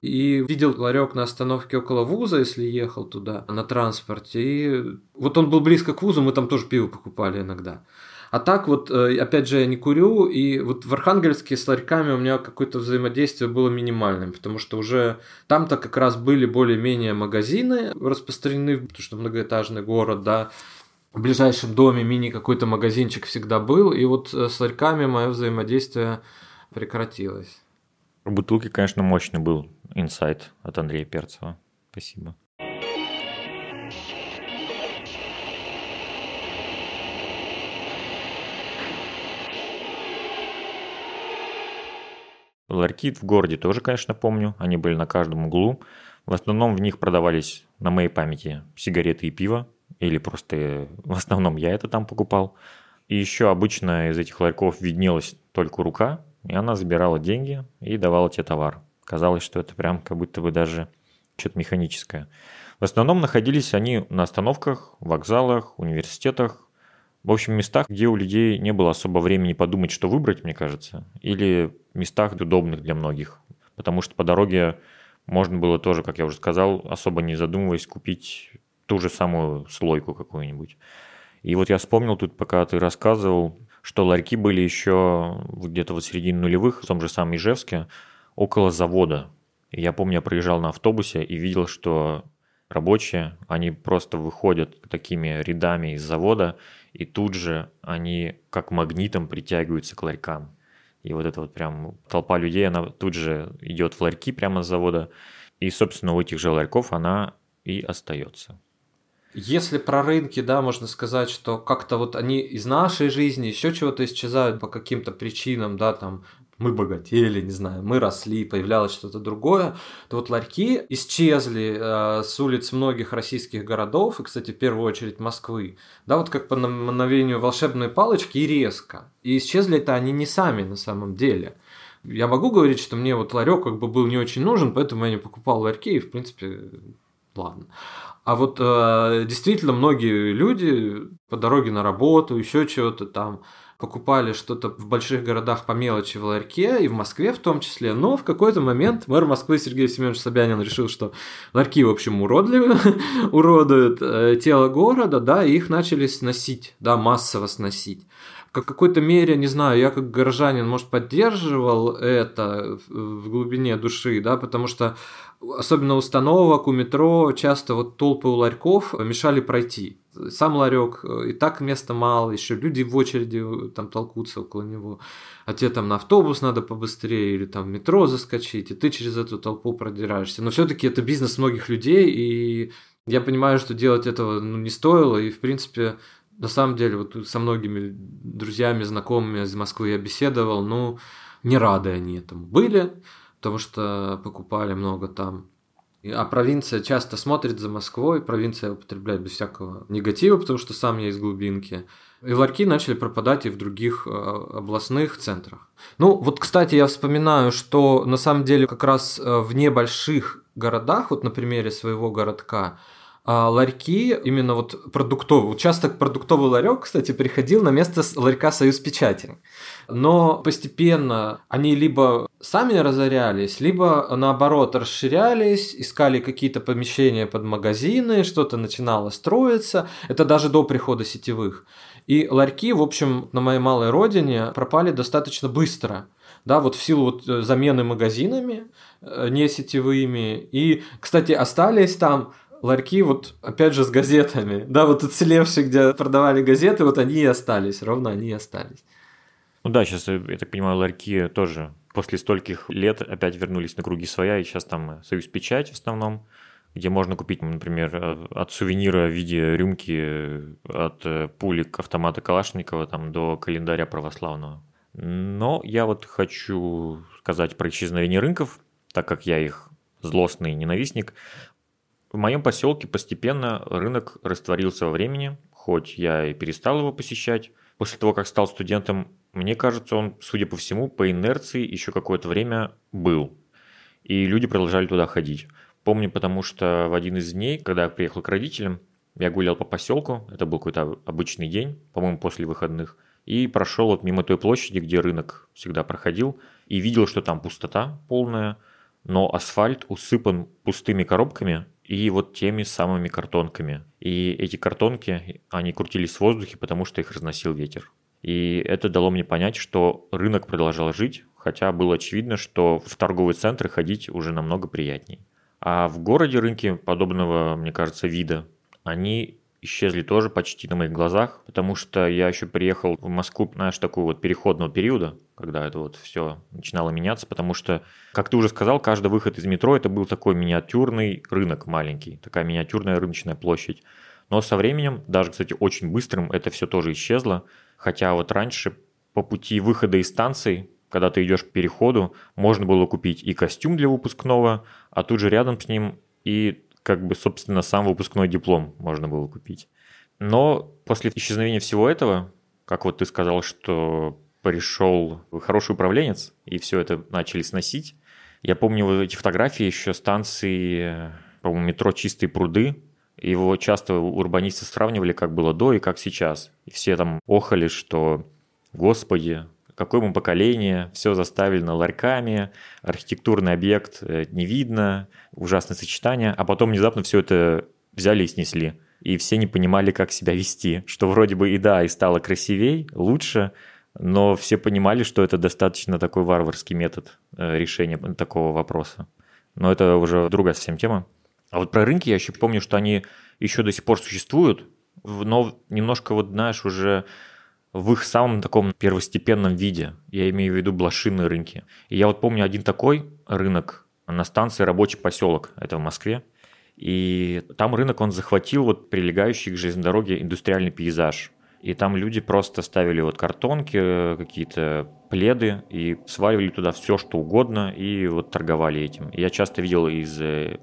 и 0.01 0.45
видел 0.47 0.75
ларек 0.77 1.15
на 1.15 1.23
остановке 1.23 1.77
около 1.77 2.03
вуза, 2.03 2.39
если 2.39 2.63
ехал 2.63 3.05
туда 3.05 3.45
на 3.47 3.63
транспорте. 3.63 4.41
И 4.41 4.97
вот 5.15 5.37
он 5.37 5.49
был 5.49 5.59
близко 5.59 5.93
к 5.93 6.01
вузу, 6.03 6.21
мы 6.21 6.33
там 6.33 6.47
тоже 6.47 6.65
пиво 6.65 6.87
покупали 6.87 7.41
иногда. 7.41 7.83
А 8.29 8.39
так 8.39 8.67
вот, 8.67 8.91
э, 8.91 9.17
опять 9.19 9.47
же, 9.47 9.59
я 9.59 9.65
не 9.65 9.77
курю, 9.77 10.25
и 10.25 10.59
вот 10.59 10.85
в 10.85 10.93
Архангельске 10.93 11.55
с 11.55 11.67
ларьками 11.67 12.11
у 12.11 12.17
меня 12.17 12.37
какое-то 12.37 12.79
взаимодействие 12.79 13.49
было 13.49 13.69
минимальным, 13.69 14.33
потому 14.33 14.59
что 14.59 14.77
уже 14.77 15.19
там-то 15.47 15.77
как 15.77 15.95
раз 15.95 16.17
были 16.17 16.45
более-менее 16.45 17.13
магазины 17.13 17.93
распространены, 17.99 18.79
потому 18.79 19.01
что 19.01 19.15
многоэтажный 19.15 19.81
город, 19.81 20.23
да, 20.23 20.51
в 21.17 21.21
ближайшем 21.21 21.73
доме 21.73 22.03
мини 22.03 22.29
какой-то 22.29 22.67
магазинчик 22.67 23.25
всегда 23.25 23.59
был, 23.59 23.91
и 23.91 24.05
вот 24.05 24.33
э, 24.33 24.49
с 24.49 24.59
ларьками 24.59 25.07
мое 25.07 25.29
взаимодействие 25.29 26.21
прекратилось. 26.71 27.59
Бутылки, 28.23 28.69
конечно, 28.69 29.01
мощный 29.01 29.39
был 29.39 29.67
инсайт 29.95 30.51
от 30.61 30.77
Андрея 30.77 31.05
Перцева. 31.05 31.57
Спасибо. 31.91 32.35
ларьки 42.69 43.11
в 43.11 43.23
городе 43.23 43.57
тоже, 43.57 43.81
конечно, 43.81 44.13
помню. 44.13 44.53
Они 44.59 44.77
были 44.77 44.93
на 44.93 45.07
каждом 45.07 45.47
углу. 45.47 45.81
В 46.27 46.33
основном 46.33 46.75
в 46.75 46.81
них 46.81 46.99
продавались, 46.99 47.65
на 47.79 47.89
моей 47.89 48.09
памяти, 48.09 48.61
сигареты 48.75 49.25
и 49.27 49.31
пиво. 49.31 49.67
Или 49.99 50.17
просто 50.17 50.87
в 51.03 51.13
основном 51.13 51.55
я 51.57 51.71
это 51.71 51.87
там 51.87 52.05
покупал. 52.05 52.55
И 53.07 53.15
еще 53.15 53.49
обычно 53.49 54.09
из 54.09 54.17
этих 54.17 54.39
ларьков 54.39 54.81
виднелась 54.81 55.35
только 55.53 55.81
рука, 55.83 56.21
и 56.43 56.53
она 56.53 56.75
забирала 56.75 57.19
деньги 57.19 57.63
и 57.79 57.97
давала 57.97 58.29
тебе 58.29 58.43
товар. 58.43 58.81
Казалось, 59.05 59.43
что 59.43 59.59
это 59.59 59.73
прям 59.75 60.01
как 60.01 60.17
будто 60.17 60.41
бы 60.41 60.51
даже 60.51 60.89
что-то 61.37 61.57
механическое. 61.57 62.27
В 62.79 62.83
основном 62.83 63.21
находились 63.21 63.73
они 63.73 64.05
на 64.09 64.23
остановках, 64.23 64.95
вокзалах, 64.99 65.79
университетах, 65.79 66.67
в 67.23 67.31
общем, 67.31 67.53
местах, 67.53 67.89
где 67.89 68.07
у 68.07 68.15
людей 68.15 68.57
не 68.57 68.71
было 68.71 68.91
особо 68.91 69.19
времени 69.19 69.53
подумать, 69.53 69.91
что 69.91 70.07
выбрать, 70.07 70.43
мне 70.43 70.53
кажется, 70.53 71.05
или 71.21 71.75
местах 71.93 72.33
удобных 72.33 72.81
для 72.81 72.95
многих. 72.95 73.41
Потому 73.75 74.01
что 74.01 74.15
по 74.15 74.23
дороге 74.23 74.79
можно 75.25 75.57
было 75.57 75.77
тоже, 75.79 76.03
как 76.03 76.19
я 76.19 76.25
уже 76.25 76.37
сказал, 76.37 76.85
особо 76.89 77.21
не 77.21 77.35
задумываясь, 77.35 77.85
купить 77.85 78.51
ту 78.87 78.99
же 78.99 79.09
самую 79.09 79.67
слойку 79.67 80.15
какую-нибудь. 80.15 80.77
И 81.43 81.55
вот 81.55 81.69
я 81.69 81.77
вспомнил 81.77 82.17
тут, 82.17 82.35
пока 82.35 82.65
ты 82.65 82.79
рассказывал, 82.79 83.59
что 83.81 84.05
ларьки 84.05 84.35
были 84.35 84.61
еще 84.61 85.45
где-то 85.47 85.93
вот 85.93 86.03
в 86.03 86.07
середине 86.07 86.39
нулевых, 86.39 86.81
в 86.81 86.85
том 86.85 86.99
же 86.99 87.07
самом 87.07 87.35
Ижевске, 87.35 87.87
около 88.35 88.71
завода. 88.71 89.29
И 89.71 89.81
я 89.81 89.93
помню, 89.93 90.15
я 90.15 90.21
проезжал 90.21 90.59
на 90.59 90.69
автобусе 90.69 91.23
и 91.23 91.37
видел, 91.37 91.67
что 91.67 92.25
рабочие, 92.69 93.37
они 93.47 93.71
просто 93.71 94.17
выходят 94.17 94.81
такими 94.89 95.41
рядами 95.41 95.93
из 95.93 96.03
завода, 96.03 96.57
и 96.93 97.05
тут 97.05 97.33
же 97.33 97.71
они 97.81 98.39
как 98.49 98.71
магнитом 98.71 99.27
притягиваются 99.27 99.95
к 99.95 100.03
ларькам. 100.03 100.55
И 101.03 101.13
вот 101.13 101.25
это 101.25 101.41
вот 101.41 101.53
прям 101.53 101.97
толпа 102.09 102.37
людей, 102.37 102.67
она 102.67 102.83
тут 102.89 103.13
же 103.13 103.55
идет 103.61 103.93
в 103.93 104.01
ларьки 104.01 104.31
прямо 104.31 104.63
с 104.63 104.67
завода, 104.67 105.09
и, 105.59 105.69
собственно, 105.69 106.13
у 106.13 106.21
этих 106.21 106.39
же 106.39 106.51
ларьков 106.51 106.91
она 106.91 107.35
и 107.63 107.81
остается. 107.81 108.59
Если 109.33 109.77
про 109.77 110.03
рынки, 110.03 110.41
да, 110.41 110.61
можно 110.61 110.87
сказать, 110.87 111.29
что 111.29 111.57
как-то 111.57 111.97
вот 111.97 112.15
они 112.15 112.39
из 112.39 112.65
нашей 112.65 113.09
жизни 113.09 113.47
еще 113.47 113.73
чего-то 113.73 114.03
исчезают 114.03 114.59
по 114.59 114.67
каким-то 114.67 115.11
причинам, 115.11 115.77
да, 115.77 115.93
там 115.93 116.23
мы 116.57 116.73
богатели, 116.73 117.41
не 117.41 117.51
знаю, 117.51 117.83
мы 117.83 117.99
росли, 117.99 118.43
появлялось 118.43 118.91
что-то 118.91 119.19
другое, 119.19 119.77
то 120.09 120.17
вот 120.17 120.31
ларьки 120.31 120.81
исчезли 120.89 121.77
э, 121.79 122.23
с 122.23 122.39
улиц 122.39 122.71
многих 122.71 123.13
российских 123.13 123.63
городов, 123.63 124.19
и, 124.19 124.23
кстати, 124.23 124.51
в 124.51 124.57
первую 124.57 124.83
очередь 124.83 125.19
Москвы, 125.19 125.77
да, 126.07 126.17
вот 126.17 126.29
как 126.29 126.47
по 126.47 126.55
мановению 126.55 127.39
волшебной 127.39 127.89
палочки 127.89 128.39
и 128.39 128.47
резко. 128.47 129.11
И 129.21 129.37
исчезли 129.37 129.77
это 129.77 129.93
они 129.93 130.11
не 130.11 130.25
сами 130.25 130.63
на 130.63 130.75
самом 130.75 131.15
деле. 131.15 131.57
Я 132.03 132.27
могу 132.27 132.49
говорить, 132.49 132.79
что 132.79 132.95
мне 132.95 133.15
вот 133.15 133.33
ларек 133.33 133.63
как 133.63 133.77
бы 133.77 133.87
был 133.87 134.07
не 134.07 134.17
очень 134.17 134.43
нужен, 134.43 134.73
поэтому 134.73 135.05
я 135.05 135.11
не 135.11 135.17
покупал 135.17 135.61
ларьки, 135.61 135.91
и, 135.91 135.99
в 135.99 136.09
принципе, 136.09 136.71
ладно. 137.35 137.67
А 138.27 138.35
вот 138.35 138.57
э, 138.59 139.23
действительно 139.25 139.71
многие 139.71 140.33
люди 140.33 140.97
по 141.29 141.37
дороге 141.37 141.71
на 141.71 141.81
работу, 141.81 142.35
еще 142.35 142.67
чего-то 142.67 143.05
там, 143.05 143.41
покупали 143.77 144.33
что-то 144.33 144.67
в 144.67 144.85
больших 144.85 145.23
городах 145.23 145.65
по 145.65 145.71
мелочи 145.71 146.17
в 146.17 146.25
ларьке, 146.25 146.83
и 146.83 146.89
в 146.89 146.93
Москве 146.93 147.31
в 147.31 147.39
том 147.39 147.61
числе. 147.61 147.93
Но 147.93 148.17
в 148.17 148.25
какой-то 148.25 148.59
момент 148.59 149.07
мэр 149.07 149.25
Москвы 149.25 149.57
Сергей 149.59 149.87
Семенович 149.87 150.19
Собянин 150.19 150.59
решил, 150.61 150.89
что 150.89 151.13
ларьки, 151.53 151.81
в 151.85 151.89
общем, 151.89 152.21
уродливы, 152.21 152.75
уродуют 153.31 153.99
э, 154.01 154.37
тело 154.43 154.67
города, 154.67 155.21
да, 155.21 155.45
и 155.45 155.53
их 155.53 155.69
начали 155.69 156.05
сносить, 156.05 156.75
да, 156.81 156.97
массово 156.97 157.47
сносить. 157.47 158.05
В 158.61 158.65
какой-то 158.65 159.01
мере, 159.01 159.35
не 159.35 159.47
знаю, 159.47 159.79
я 159.79 159.91
как 159.91 160.11
горожанин, 160.11 160.67
может, 160.67 160.87
поддерживал 160.87 161.91
это 161.91 162.79
в 162.87 163.29
глубине 163.29 163.77
души, 163.77 164.19
да, 164.21 164.37
потому 164.37 164.67
что 164.67 164.97
особенно 165.41 165.95
установок 165.95 166.67
у 166.67 166.71
метро 166.71 167.31
часто 167.33 167.75
вот 167.75 167.97
толпы 167.97 168.27
у 168.27 168.33
ларьков 168.33 168.93
мешали 168.93 169.39
пройти 169.39 169.99
сам 170.29 170.55
ларек, 170.55 171.01
э, 171.03 171.29
и 171.29 171.33
так 171.33 171.61
места 171.61 171.93
мало, 171.93 172.31
еще 172.31 172.55
люди 172.55 172.83
в 172.83 172.95
очереди 172.95 173.43
э, 173.43 173.69
там 173.69 173.89
толкутся 173.89 174.41
около 174.41 174.63
него, 174.63 174.99
а 175.45 175.53
тебе 175.53 175.69
там 175.69 175.87
на 175.87 175.95
автобус 175.95 176.41
надо 176.41 176.61
побыстрее 176.61 177.35
или 177.35 177.45
там 177.45 177.65
в 177.65 177.67
метро 177.67 178.07
заскочить, 178.07 178.71
и 178.71 178.75
ты 178.75 178.89
через 178.89 179.17
эту 179.17 179.37
толпу 179.37 179.73
продираешься. 179.73 180.43
Но 180.43 180.49
все-таки 180.49 180.87
это 180.87 181.01
бизнес 181.01 181.37
многих 181.37 181.69
людей, 181.69 182.09
и 182.09 182.71
я 183.05 183.21
понимаю, 183.21 183.59
что 183.59 183.73
делать 183.73 184.07
этого 184.07 184.39
ну, 184.39 184.57
не 184.57 184.69
стоило, 184.69 185.17
и 185.17 185.29
в 185.29 185.39
принципе 185.39 185.97
на 186.37 186.47
самом 186.47 186.75
деле 186.75 186.97
вот 186.97 187.27
со 187.27 187.39
многими 187.39 187.89
друзьями, 187.93 188.83
знакомыми 188.83 189.43
из 189.43 189.55
Москвы 189.55 189.89
я 189.89 189.97
беседовал, 189.97 190.63
ну 190.63 190.99
не 191.43 191.57
рады 191.57 191.91
они 191.91 192.17
этому 192.17 192.45
были, 192.45 192.93
потому 193.37 193.57
что 193.57 194.19
покупали 194.23 194.73
много 194.73 195.07
там 195.07 195.49
а 196.13 196.25
провинция 196.25 196.81
часто 196.81 197.17
смотрит 197.17 197.59
за 197.59 197.69
Москвой, 197.69 198.21
провинция 198.21 198.71
употребляет 198.71 199.21
без 199.21 199.31
всякого 199.31 199.85
негатива, 199.89 200.37
потому 200.37 200.59
что 200.59 200.73
сам 200.73 200.99
я 200.99 201.09
из 201.09 201.17
глубинки. 201.17 201.85
И 202.21 202.33
ларьки 202.33 202.65
начали 202.65 202.93
пропадать 202.93 203.45
и 203.45 203.49
в 203.49 203.57
других 203.57 204.07
э, 204.07 204.09
областных 204.09 205.17
центрах. 205.17 205.69
Ну, 205.97 206.15
вот, 206.17 206.39
кстати, 206.39 206.75
я 206.75 206.87
вспоминаю, 206.87 207.51
что 207.51 208.05
на 208.05 208.17
самом 208.17 208.43
деле 208.43 208.67
как 208.67 208.83
раз 208.83 209.19
э, 209.19 209.39
в 209.39 209.53
небольших 209.53 210.43
городах, 210.55 211.11
вот 211.11 211.23
на 211.23 211.29
примере 211.29 211.69
своего 211.69 212.09
городка, 212.09 212.79
а 213.29 213.49
ларьки, 213.49 214.17
именно 214.23 214.55
вот 214.55 214.89
продуктовый, 214.93 215.51
участок 215.51 215.97
продуктовый 215.97 216.49
ларек, 216.49 216.83
кстати, 216.83 217.11
приходил 217.11 217.61
на 217.61 217.71
место 217.71 218.01
ларька 218.15 218.53
«Союз 218.53 218.79
печати». 218.79 219.37
Но 219.89 220.37
постепенно 220.37 221.41
они 221.49 221.75
либо 221.75 222.29
сами 222.39 222.75
разорялись, 222.75 223.59
либо 223.59 224.07
наоборот 224.15 224.77
расширялись, 224.77 225.75
искали 225.75 226.19
какие-то 226.19 226.61
помещения 226.61 227.27
под 227.27 227.43
магазины, 227.43 228.23
что-то 228.23 228.55
начинало 228.55 229.09
строиться. 229.09 229.89
Это 230.07 230.23
даже 230.23 230.47
до 230.47 230.63
прихода 230.63 231.03
сетевых. 231.03 231.65
И 232.07 232.29
ларьки, 232.29 232.71
в 232.71 232.81
общем, 232.81 233.27
на 233.33 233.41
моей 233.41 233.59
малой 233.59 233.89
родине 233.89 234.53
пропали 234.55 234.91
достаточно 234.91 235.49
быстро. 235.49 236.07
Да, 236.45 236.61
вот 236.61 236.75
в 236.75 236.81
силу 236.81 237.11
вот 237.11 237.27
э, 237.27 237.41
замены 237.41 237.83
магазинами, 237.83 238.67
э, 239.01 239.27
не 239.29 239.49
сетевыми. 239.49 240.47
И, 240.53 240.83
кстати, 241.01 241.33
остались 241.33 241.97
там 241.97 242.33
ларьки 242.61 243.01
вот 243.01 243.35
опять 243.41 243.73
же 243.73 243.83
с 243.83 243.89
газетами. 243.89 244.65
Да, 244.67 244.85
вот 244.85 245.03
уцелевшие, 245.03 245.67
где 245.67 245.93
продавали 245.93 246.41
газеты, 246.41 246.83
вот 246.83 246.97
они 246.97 247.15
и 247.15 247.25
остались, 247.25 247.81
ровно 247.81 248.11
они 248.11 248.29
и 248.29 248.33
остались. 248.33 248.83
Ну 249.63 249.71
да, 249.71 249.85
сейчас, 249.85 250.07
я 250.07 250.37
так 250.37 250.49
понимаю, 250.49 250.77
ларьки 250.77 251.27
тоже 251.27 251.73
после 251.93 252.17
стольких 252.17 252.69
лет 252.69 253.01
опять 253.01 253.35
вернулись 253.35 253.75
на 253.75 253.83
круги 253.83 254.05
своя, 254.05 254.37
и 254.37 254.43
сейчас 254.43 254.65
там 254.65 255.01
Союз 255.03 255.25
Печать 255.27 255.69
в 255.69 255.73
основном, 255.73 256.25
где 256.75 256.89
можно 256.89 257.15
купить, 257.15 257.41
например, 257.41 257.95
э, 257.95 258.27
от 258.31 258.51
сувенира 258.51 259.07
в 259.07 259.11
виде 259.11 259.57
рюмки 259.57 260.55
от 260.63 261.01
э, 261.05 261.27
пулик 261.39 261.79
автомата 261.79 262.21
Калашникова 262.21 262.85
там, 262.85 263.11
до 263.11 263.35
календаря 263.35 263.85
православного. 263.85 264.61
Но 264.93 265.61
я 265.63 265.85
вот 265.85 266.05
хочу 266.05 267.03
сказать 267.17 267.57
про 267.57 267.69
исчезновение 267.69 268.19
рынков, 268.19 268.59
так 268.93 269.07
как 269.07 269.25
я 269.25 269.39
их 269.39 269.69
злостный 270.01 270.53
ненавистник. 270.53 271.13
В 272.17 272.19
моем 272.19 272.41
поселке 272.41 272.87
постепенно 272.87 273.61
рынок 273.67 274.17
растворился 274.23 274.87
во 274.87 274.91
времени, 274.91 275.37
хоть 275.51 275.99
я 275.99 276.25
и 276.25 276.33
перестал 276.33 276.79
его 276.79 276.91
посещать. 276.91 277.51
После 277.77 277.99
того, 277.99 278.11
как 278.15 278.25
стал 278.25 278.47
студентом, 278.47 279.09
мне 279.33 279.53
кажется, 279.53 279.95
он, 279.95 280.15
судя 280.19 280.47
по 280.47 280.57
всему, 280.57 280.87
по 280.89 281.11
инерции 281.11 281.63
еще 281.63 281.91
какое-то 281.91 282.27
время 282.27 282.71
был. 282.91 283.37
И 284.01 284.25
люди 284.25 284.47
продолжали 284.47 284.87
туда 284.87 285.05
ходить. 285.05 285.47
Помню, 285.83 286.09
потому 286.09 286.41
что 286.41 286.87
в 286.89 286.95
один 286.95 287.17
из 287.17 287.33
дней, 287.33 287.59
когда 287.59 287.83
я 287.83 287.89
приехал 287.89 288.23
к 288.23 288.29
родителям, 288.29 288.79
я 289.13 289.29
гулял 289.29 289.55
по 289.55 289.63
поселку, 289.63 290.27
это 290.31 290.47
был 290.47 290.57
какой-то 290.57 290.97
обычный 291.05 291.47
день, 291.47 291.79
по-моему, 291.93 292.17
после 292.17 292.47
выходных, 292.47 292.97
и 293.27 293.45
прошел 293.45 293.89
вот 293.89 294.01
мимо 294.01 294.23
той 294.23 294.39
площади, 294.39 294.79
где 294.79 295.01
рынок 295.01 295.49
всегда 295.53 295.83
проходил, 295.83 296.39
и 296.65 296.79
видел, 296.79 297.05
что 297.05 297.21
там 297.21 297.39
пустота 297.39 298.01
полная, 298.07 298.57
но 299.03 299.31
асфальт 299.31 299.85
усыпан 299.87 300.47
пустыми 300.63 301.03
коробками, 301.03 301.67
и 301.87 302.09
вот 302.09 302.33
теми 302.33 302.63
самыми 302.63 303.07
картонками. 303.07 303.83
И 303.99 304.31
эти 304.37 304.57
картонки, 304.57 305.41
они 305.49 305.71
крутились 305.71 306.17
в 306.17 306.21
воздухе, 306.21 306.57
потому 306.57 306.85
что 306.85 307.01
их 307.01 307.11
разносил 307.11 307.53
ветер. 307.53 307.91
И 308.21 308.61
это 308.65 308.89
дало 308.89 309.09
мне 309.09 309.23
понять, 309.23 309.55
что 309.55 310.07
рынок 310.11 310.47
продолжал 310.47 310.91
жить, 310.93 311.23
хотя 311.35 311.71
было 311.71 311.95
очевидно, 311.95 312.35
что 312.35 312.79
в 312.79 312.95
торговые 312.97 313.35
центры 313.35 313.69
ходить 313.69 314.09
уже 314.09 314.33
намного 314.33 314.67
приятней. 314.67 315.21
А 315.61 315.87
в 315.87 315.99
городе 315.99 316.39
рынки 316.39 316.75
подобного, 316.75 317.55
мне 317.55 317.71
кажется, 317.71 318.07
вида, 318.07 318.45
они 318.83 319.39
исчезли 319.61 320.01
тоже 320.01 320.29
почти 320.29 320.67
на 320.67 320.75
моих 320.75 320.91
глазах, 320.91 321.41
потому 321.45 321.75
что 321.75 322.07
я 322.07 322.27
еще 322.27 322.47
приехал 322.47 322.97
в 322.99 323.07
Москву, 323.07 323.49
знаешь, 323.55 323.77
такого 323.77 324.05
вот 324.05 324.21
переходного 324.21 324.71
периода, 324.71 325.17
когда 325.37 325.67
это 325.67 325.79
вот 325.79 325.95
все 325.95 326.41
начинало 326.51 326.89
меняться, 326.89 327.27
потому 327.27 327.53
что, 327.53 327.83
как 328.11 328.29
ты 328.29 328.37
уже 328.37 328.49
сказал, 328.49 328.79
каждый 328.79 329.07
выход 329.07 329.37
из 329.37 329.45
метро 329.45 329.77
это 329.77 329.87
был 329.87 330.05
такой 330.05 330.33
миниатюрный 330.33 331.23
рынок 331.29 331.67
маленький, 331.67 332.17
такая 332.17 332.43
миниатюрная 332.43 332.99
рыночная 332.99 333.35
площадь. 333.35 333.83
Но 334.29 334.41
со 334.41 334.57
временем, 334.57 335.03
даже, 335.07 335.31
кстати, 335.31 335.55
очень 335.59 335.91
быстрым, 335.91 336.31
это 336.31 336.49
все 336.49 336.65
тоже 336.65 336.91
исчезло, 336.91 337.43
хотя 337.77 338.13
вот 338.13 338.31
раньше 338.31 338.77
по 339.13 339.21
пути 339.21 339.59
выхода 339.59 339.97
из 339.97 340.09
станций 340.09 340.69
когда 340.89 341.09
ты 341.09 341.25
идешь 341.25 341.43
к 341.43 341.51
переходу, 341.51 342.15
можно 342.35 342.65
было 342.65 342.85
купить 342.85 343.21
и 343.23 343.33
костюм 343.33 343.75
для 343.75 343.89
выпускного, 343.89 344.65
а 344.89 345.03
тут 345.03 345.19
же 345.19 345.29
рядом 345.29 345.59
с 345.59 345.67
ним 345.67 345.99
и 346.23 346.63
как 346.83 347.05
бы, 347.05 347.15
собственно, 347.15 347.61
сам 347.61 347.85
выпускной 347.85 348.29
диплом 348.29 348.73
можно 348.79 349.09
было 349.09 349.27
купить. 349.27 349.67
Но 350.19 350.71
после 350.85 351.11
исчезновения 351.13 351.59
всего 351.59 351.89
этого, 351.89 352.31
как 352.65 352.85
вот 352.85 352.99
ты 352.99 353.05
сказал, 353.05 353.41
что 353.41 354.17
пришел 354.47 355.19
хороший 355.41 355.73
управленец, 355.73 356.33
и 356.45 356.57
все 356.57 356.79
это 356.79 357.03
начали 357.09 357.41
сносить, 357.41 357.95
я 358.43 358.55
помню 358.55 359.03
эти 359.03 359.17
фотографии 359.17 359.65
еще 359.65 359.93
станции, 359.93 361.11
по-моему, 361.41 361.65
метро 361.65 361.91
«Чистые 361.91 362.29
пруды», 362.29 362.81
его 363.17 363.57
часто 363.57 363.95
урбанисты 363.95 364.63
сравнивали, 364.63 365.11
как 365.11 365.33
было 365.33 365.53
до 365.53 365.73
и 365.73 365.79
как 365.79 365.97
сейчас. 365.97 366.51
И 366.65 366.71
все 366.71 366.95
там 366.95 367.19
охали, 367.27 367.67
что, 367.67 368.25
господи, 368.71 369.43
какое 369.75 369.99
мы 369.99 370.13
поколение, 370.13 370.91
все 370.93 371.13
заставлено 371.13 371.75
ларьками, 371.75 372.51
архитектурный 372.83 373.51
объект 373.51 373.97
э, 374.01 374.25
не 374.31 374.45
видно, 374.45 375.09
ужасное 375.33 375.75
сочетание, 375.75 376.31
а 376.31 376.45
потом 376.45 376.69
внезапно 376.69 377.03
все 377.03 377.19
это 377.19 377.67
взяли 377.91 378.23
и 378.23 378.27
снесли. 378.27 378.79
И 379.01 379.17
все 379.17 379.35
не 379.35 379.47
понимали, 379.47 379.91
как 379.91 380.11
себя 380.11 380.33
вести, 380.33 380.83
что 380.85 381.09
вроде 381.09 381.35
бы 381.35 381.49
и 381.49 381.57
да, 381.57 381.83
и 381.83 381.89
стало 381.89 382.19
красивей, 382.19 382.87
лучше, 382.93 383.51
но 383.99 384.35
все 384.35 384.57
понимали, 384.57 385.03
что 385.03 385.23
это 385.23 385.37
достаточно 385.37 385.99
такой 385.99 386.23
варварский 386.23 386.75
метод 386.75 387.17
э, 387.37 387.57
решения 387.57 387.97
такого 387.97 388.53
вопроса. 388.53 389.07
Но 389.55 389.71
это 389.71 389.95
уже 389.95 390.29
другая 390.29 390.53
совсем 390.53 390.77
тема. 390.77 391.05
А 391.49 391.59
вот 391.59 391.71
про 391.71 391.85
рынки 391.85 392.09
я 392.09 392.15
еще 392.15 392.31
помню, 392.31 392.61
что 392.61 392.77
они 392.77 393.05
еще 393.39 393.63
до 393.63 393.71
сих 393.71 393.83
пор 393.83 393.99
существуют, 393.99 394.67
но 395.03 395.59
немножко 395.69 396.13
вот, 396.13 396.29
знаешь, 396.29 396.65
уже 396.65 397.05
в 397.73 397.93
их 397.93 398.03
самом 398.03 398.41
таком 398.41 398.73
первостепенном 398.73 399.55
виде. 399.55 399.93
Я 400.09 400.29
имею 400.29 400.53
в 400.53 400.57
виду 400.57 400.73
блошиные 400.73 401.27
рынки. 401.27 401.63
И 401.89 401.97
я 401.97 402.07
вот 402.07 402.21
помню 402.21 402.43
один 402.43 402.63
такой 402.63 403.09
рынок 403.25 403.87
на 404.07 404.23
станции 404.23 404.63
Рабочий 404.63 404.97
поселок, 404.97 405.51
это 405.55 405.77
в 405.77 405.81
Москве. 405.81 406.23
И 406.75 407.43
там 407.57 407.73
рынок, 407.75 408.01
он 408.01 408.11
захватил 408.11 408.63
вот 408.65 408.89
прилегающий 408.89 409.51
к 409.51 409.57
железной 409.57 409.83
дороге 409.83 410.21
индустриальный 410.21 410.71
пейзаж. 410.71 411.31
И 411.67 411.73
там 411.73 411.97
люди 411.97 412.21
просто 412.21 412.61
ставили 412.61 413.01
вот 413.01 413.17
картонки, 413.17 414.15
какие-то 414.15 414.87
пледы 415.09 415.63
и 415.69 415.97
сваливали 416.05 416.47
туда 416.47 416.71
все, 416.71 416.97
что 416.97 417.17
угодно, 417.17 417.73
и 417.75 418.07
вот 418.07 418.31
торговали 418.31 418.79
этим. 418.79 419.09
я 419.11 419.29
часто 419.29 419.61
видел 419.61 419.89
из 419.89 420.17
э, 420.21 420.59